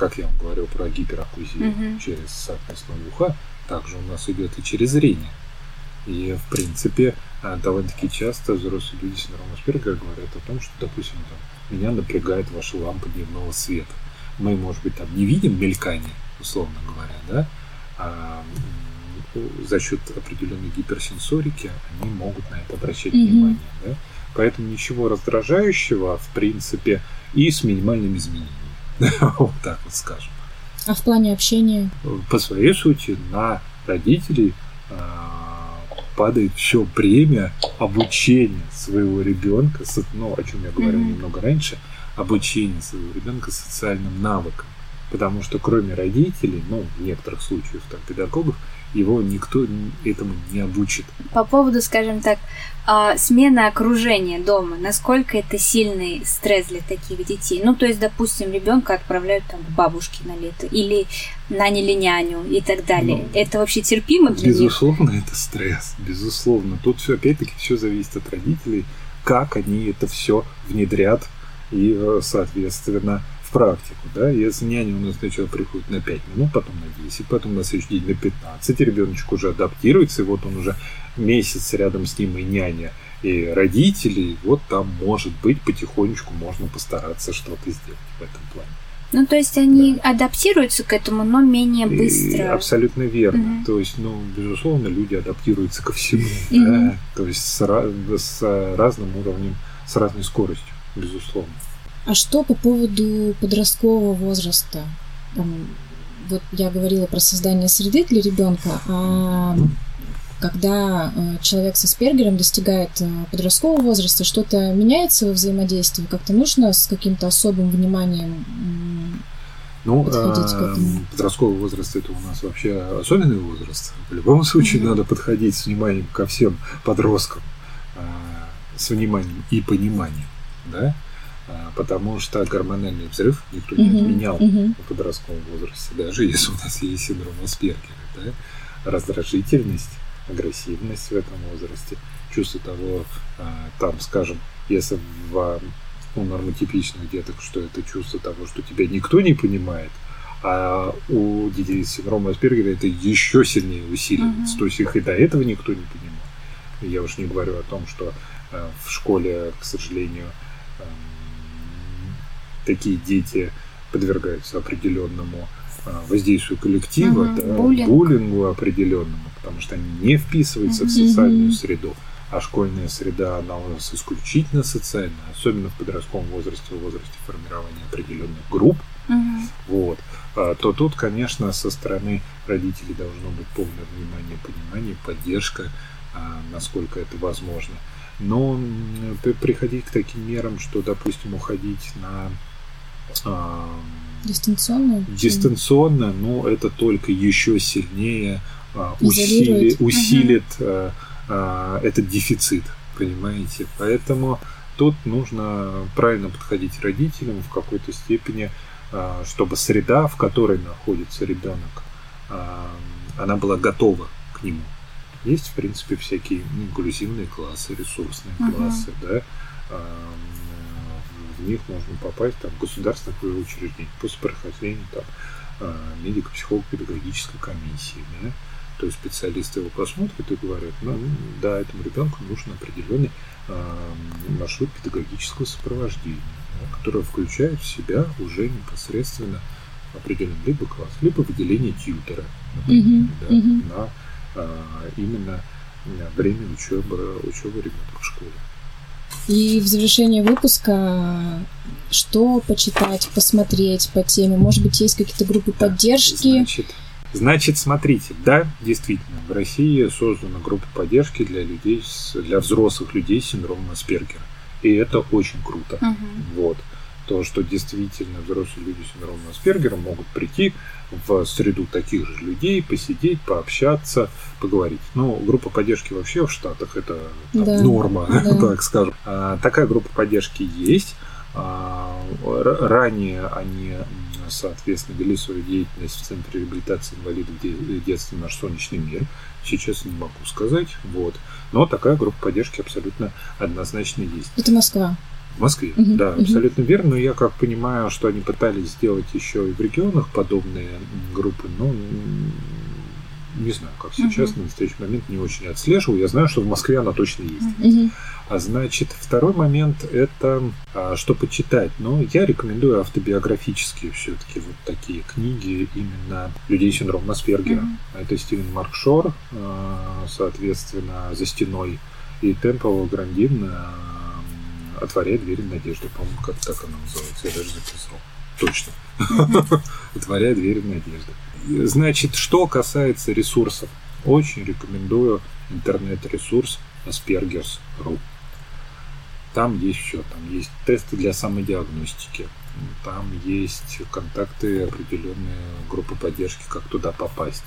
[0.00, 2.00] как я вам говорил про гиперокузию угу.
[2.00, 3.36] через, соответственно, ухо,
[3.68, 5.30] также у нас идет и через зрение.
[6.06, 10.72] И, в принципе, а, довольно-таки часто взрослые люди с синдромом Аспергера говорят о том, что,
[10.80, 13.92] допустим, там, меня напрягает ваша лампа дневного света.
[14.38, 17.48] Мы, может быть, там не видим мелькание, условно говоря, да,
[17.98, 18.42] а
[19.68, 21.70] за счет определенной гиперсенсорики
[22.00, 23.26] они могут на это обращать mm-hmm.
[23.26, 23.58] внимание.
[23.84, 23.94] Да?
[24.34, 27.02] Поэтому ничего раздражающего, в принципе,
[27.34, 28.59] и с минимальными изменениями.
[29.38, 30.30] вот так вот скажем.
[30.86, 31.90] А в плане общения?
[32.30, 34.54] По своей сути, на родителей
[34.90, 35.78] а,
[36.16, 39.84] падает все бремя обучения своего ребенка,
[40.14, 41.12] ну, о чем я говорил mm-hmm.
[41.12, 41.78] немного раньше,
[42.16, 44.66] обучения своего ребенка социальным навыкам.
[45.10, 48.56] Потому что кроме родителей, ну, в некоторых случаях там, педагогов,
[48.94, 49.66] его никто
[50.04, 51.06] этому не обучит.
[51.32, 52.38] По поводу, скажем так,
[52.86, 57.60] а, смены окружения дома, насколько это сильный стресс для таких детей?
[57.64, 61.06] Ну, то есть, допустим, ребенка отправляют там к бабушке на лето или
[61.48, 63.18] наняли няню и так далее.
[63.18, 65.24] Ну, это вообще терпимо для безусловно, них?
[65.24, 66.78] это стресс, безусловно.
[66.82, 68.84] Тут все опять-таки все зависит от родителей,
[69.24, 71.28] как они это все внедрят
[71.70, 72.20] и, э,
[73.50, 77.54] практику, да, если няня у нас сначала приходит на 5 минут, потом на 10, потом
[77.54, 80.76] на следующий день на 15, ребеночек уже адаптируется, и вот он уже
[81.16, 82.92] месяц рядом с ним и няня,
[83.22, 88.70] и родители, вот там, может быть, потихонечку можно постараться что-то сделать в этом плане.
[89.12, 90.10] Ну, то есть они да.
[90.10, 92.38] адаптируются к этому, но менее быстро.
[92.38, 93.56] И абсолютно верно.
[93.56, 93.64] Угу.
[93.66, 96.64] То есть, ну, безусловно, люди адаптируются ко всему, угу.
[96.64, 96.96] да?
[97.16, 101.52] то есть с, с разным уровнем, с разной скоростью, безусловно.
[102.06, 104.80] А что по поводу подросткового возраста?
[105.34, 105.66] Там,
[106.28, 109.56] вот я говорила про создание среды для ребенка, а
[110.40, 116.72] когда э, человек со Спергером достигает э, подросткового возраста, что-то меняется во взаимодействии, как-то нужно
[116.72, 118.44] с каким-то особым вниманием
[119.84, 121.04] ну, этому?
[121.10, 123.92] Подростковый возраст это у нас вообще особенный возраст.
[124.08, 124.88] В любом случае mm-hmm.
[124.88, 127.42] надо подходить с вниманием ко всем подросткам,
[128.76, 130.26] с вниманием и пониманием,
[130.72, 130.94] да,
[131.76, 134.00] потому что гормональный взрыв никто не mm-hmm.
[134.00, 134.74] отменял mm-hmm.
[134.78, 137.78] в подростковом возрасте, даже если у нас есть синдром Аспергера,
[138.14, 139.90] да, раздражительность
[140.28, 141.96] агрессивность в этом возрасте,
[142.34, 143.04] чувство того,
[143.38, 144.38] а, там, скажем,
[144.68, 144.98] если
[145.30, 145.60] в
[146.16, 149.90] у нормотипичных деток, что это чувство того, что тебя никто не понимает,
[150.42, 154.56] а у детей с синдромом Аспергера это еще сильнее усиливается.
[154.56, 154.58] Uh-huh.
[154.58, 156.20] То есть их и до этого никто не понимал.
[156.80, 158.12] Я уж не говорю о том, что
[158.50, 160.26] э, в школе, к сожалению,
[162.64, 163.52] такие дети
[163.92, 165.48] подвергаются определенному
[165.86, 167.36] э, воздействию коллектива, uh-huh.
[167.36, 167.88] да, Буллинг.
[167.88, 170.86] буллингу определенному потому что они не вписываются mm-hmm.
[170.86, 171.94] в социальную среду.
[172.30, 177.82] А школьная среда, она у нас исключительно социальная, особенно в подростковом возрасте, в возрасте формирования
[177.90, 178.76] определенных групп.
[179.08, 179.40] Mm-hmm.
[179.66, 179.98] Вот.
[180.36, 185.72] А, то тут, конечно, со стороны родителей должно быть полное внимание, понимание, поддержка,
[186.14, 187.74] а, насколько это возможно.
[188.20, 188.60] Но
[189.40, 192.30] приходить к таким мерам, что, допустим, уходить на а,
[194.24, 198.40] дистанционно, дистанционно, ну, это только еще сильнее
[198.74, 201.34] а, усили, усилит угу.
[201.82, 202.64] этот дефицит,
[202.98, 203.66] понимаете?
[203.78, 204.38] Поэтому
[204.76, 208.50] тут нужно правильно подходить родителям в какой-то степени,
[209.24, 211.82] чтобы среда, в которой находится ребенок,
[213.18, 214.62] она была готова к нему.
[215.24, 219.22] Есть, в принципе, всякие инклюзивные классы, ресурсные uh классы, да,
[221.40, 225.04] в них можно попасть там, в государственных учреждения после прохождения там,
[226.02, 228.30] медико-психолого-педагогической комиссии, да,
[228.78, 230.98] то есть специалисты его посмотрят и говорят, ну,
[231.42, 233.10] да, этому ребенку нужен определенный
[233.48, 233.92] э,
[234.38, 236.16] маршрут педагогического сопровождения,
[236.60, 239.38] да, который включает в себя уже непосредственно
[239.94, 242.24] определенный либо класс, либо выделение тьютера
[242.56, 243.08] например, mm-hmm.
[243.20, 243.68] да, mm-hmm.
[243.68, 243.88] на
[244.36, 245.40] э, именно
[246.16, 248.32] время учебы, учебы ребенка в школе.
[249.30, 251.22] И в завершение выпуска,
[251.88, 254.36] что почитать, посмотреть по теме?
[254.36, 256.32] Может быть, есть какие-то группы поддержки?
[256.32, 256.66] Значит,
[257.12, 263.20] Значит, смотрите, да, действительно, в России создана группа поддержки для людей, с, для взрослых людей
[263.20, 264.20] с синдромом Аспергера.
[264.62, 265.76] И это очень круто.
[265.80, 265.94] Uh-huh.
[266.36, 266.56] Вот.
[267.10, 270.54] То, что действительно взрослые люди с синдромом Аспергера могут прийти
[271.08, 274.08] в среду таких же людей, посидеть, пообщаться,
[274.38, 274.78] поговорить.
[274.94, 277.00] Ну, группа поддержки вообще в Штатах это
[277.32, 277.60] там, да.
[277.62, 278.34] норма, да.
[278.36, 278.94] так скажем.
[279.04, 280.94] А, такая группа поддержки есть.
[281.34, 283.74] А, ранее они
[284.28, 287.34] соответственно, вели свою деятельность в Центре реабилитации инвалидов
[287.84, 289.02] детства «Наш солнечный мир».
[289.44, 291.16] Сейчас не могу сказать, вот.
[291.50, 294.30] Но такая группа поддержки абсолютно однозначно есть.
[294.36, 294.96] Это Москва?
[295.36, 296.22] В Москве, угу, да, угу.
[296.22, 296.90] абсолютно верно.
[296.90, 300.68] Но я как понимаю, что они пытались сделать еще и в регионах подобные
[301.14, 301.72] группы, но
[303.38, 304.40] не знаю, как сейчас, угу.
[304.40, 306.00] на настоящий момент не очень отслеживаю.
[306.00, 307.58] Я знаю, что в Москве она точно есть.
[307.58, 307.90] Угу.
[308.30, 310.40] А значит, второй момент– это
[310.72, 311.72] а, что почитать.
[311.80, 317.58] Но я рекомендую автобиографические все-таки вот такие книги именно людей с синдромом Аспергера.
[317.60, 318.02] Mm-hmm.
[318.02, 321.80] Это Стивен Марк Шор, а, соответственно, «За стеной»,
[322.22, 323.50] и Темпо Грандин
[324.80, 325.88] «Отворяй двери надежды».
[325.88, 327.98] По-моему, как так она называется, я даже записал.
[328.38, 328.72] Точно.
[329.94, 331.12] «Отворяй двери надежды».
[331.66, 333.68] Значит, что касается ресурсов,
[334.04, 335.20] очень рекомендую
[335.50, 337.98] интернет-ресурс aspergers.ru.
[339.34, 342.28] Там есть все, там есть тесты для самодиагностики,
[342.84, 347.44] там есть контакты определенные группы поддержки, как туда попасть.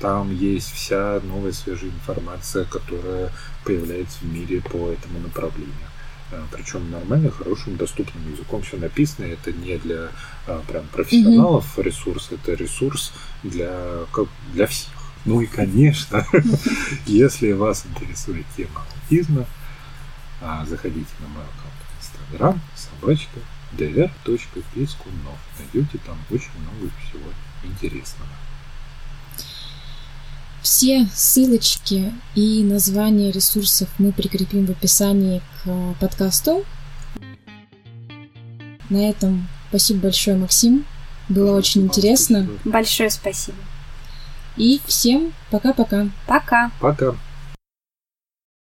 [0.00, 3.32] Там есть вся новая свежая информация, которая
[3.64, 5.87] появляется в мире по этому направлению.
[6.30, 9.24] А, Причем нормально, хорошим, доступным языком все написано.
[9.26, 10.10] Это не для
[10.46, 11.82] а, прям профессионалов mm-hmm.
[11.82, 13.12] ресурс, это ресурс
[13.42, 14.92] для, как, для всех.
[15.24, 16.26] Ну и, конечно,
[17.06, 19.46] если вас интересует тема аутизма,
[20.40, 23.40] а, заходите на мой аккаунт в Инстаграм, собачка,
[23.72, 25.38] dr.пескунов.
[25.58, 27.30] Найдете там очень много всего
[27.64, 28.30] интересного.
[30.62, 36.64] Все ссылочки и названия ресурсов мы прикрепим в описании к подкасту.
[38.90, 40.84] На этом спасибо большое, Максим.
[41.28, 42.48] Было очень интересно.
[42.64, 43.58] Большое спасибо.
[44.56, 46.08] И всем пока-пока.
[46.26, 46.70] Пока.
[46.80, 47.14] Пока.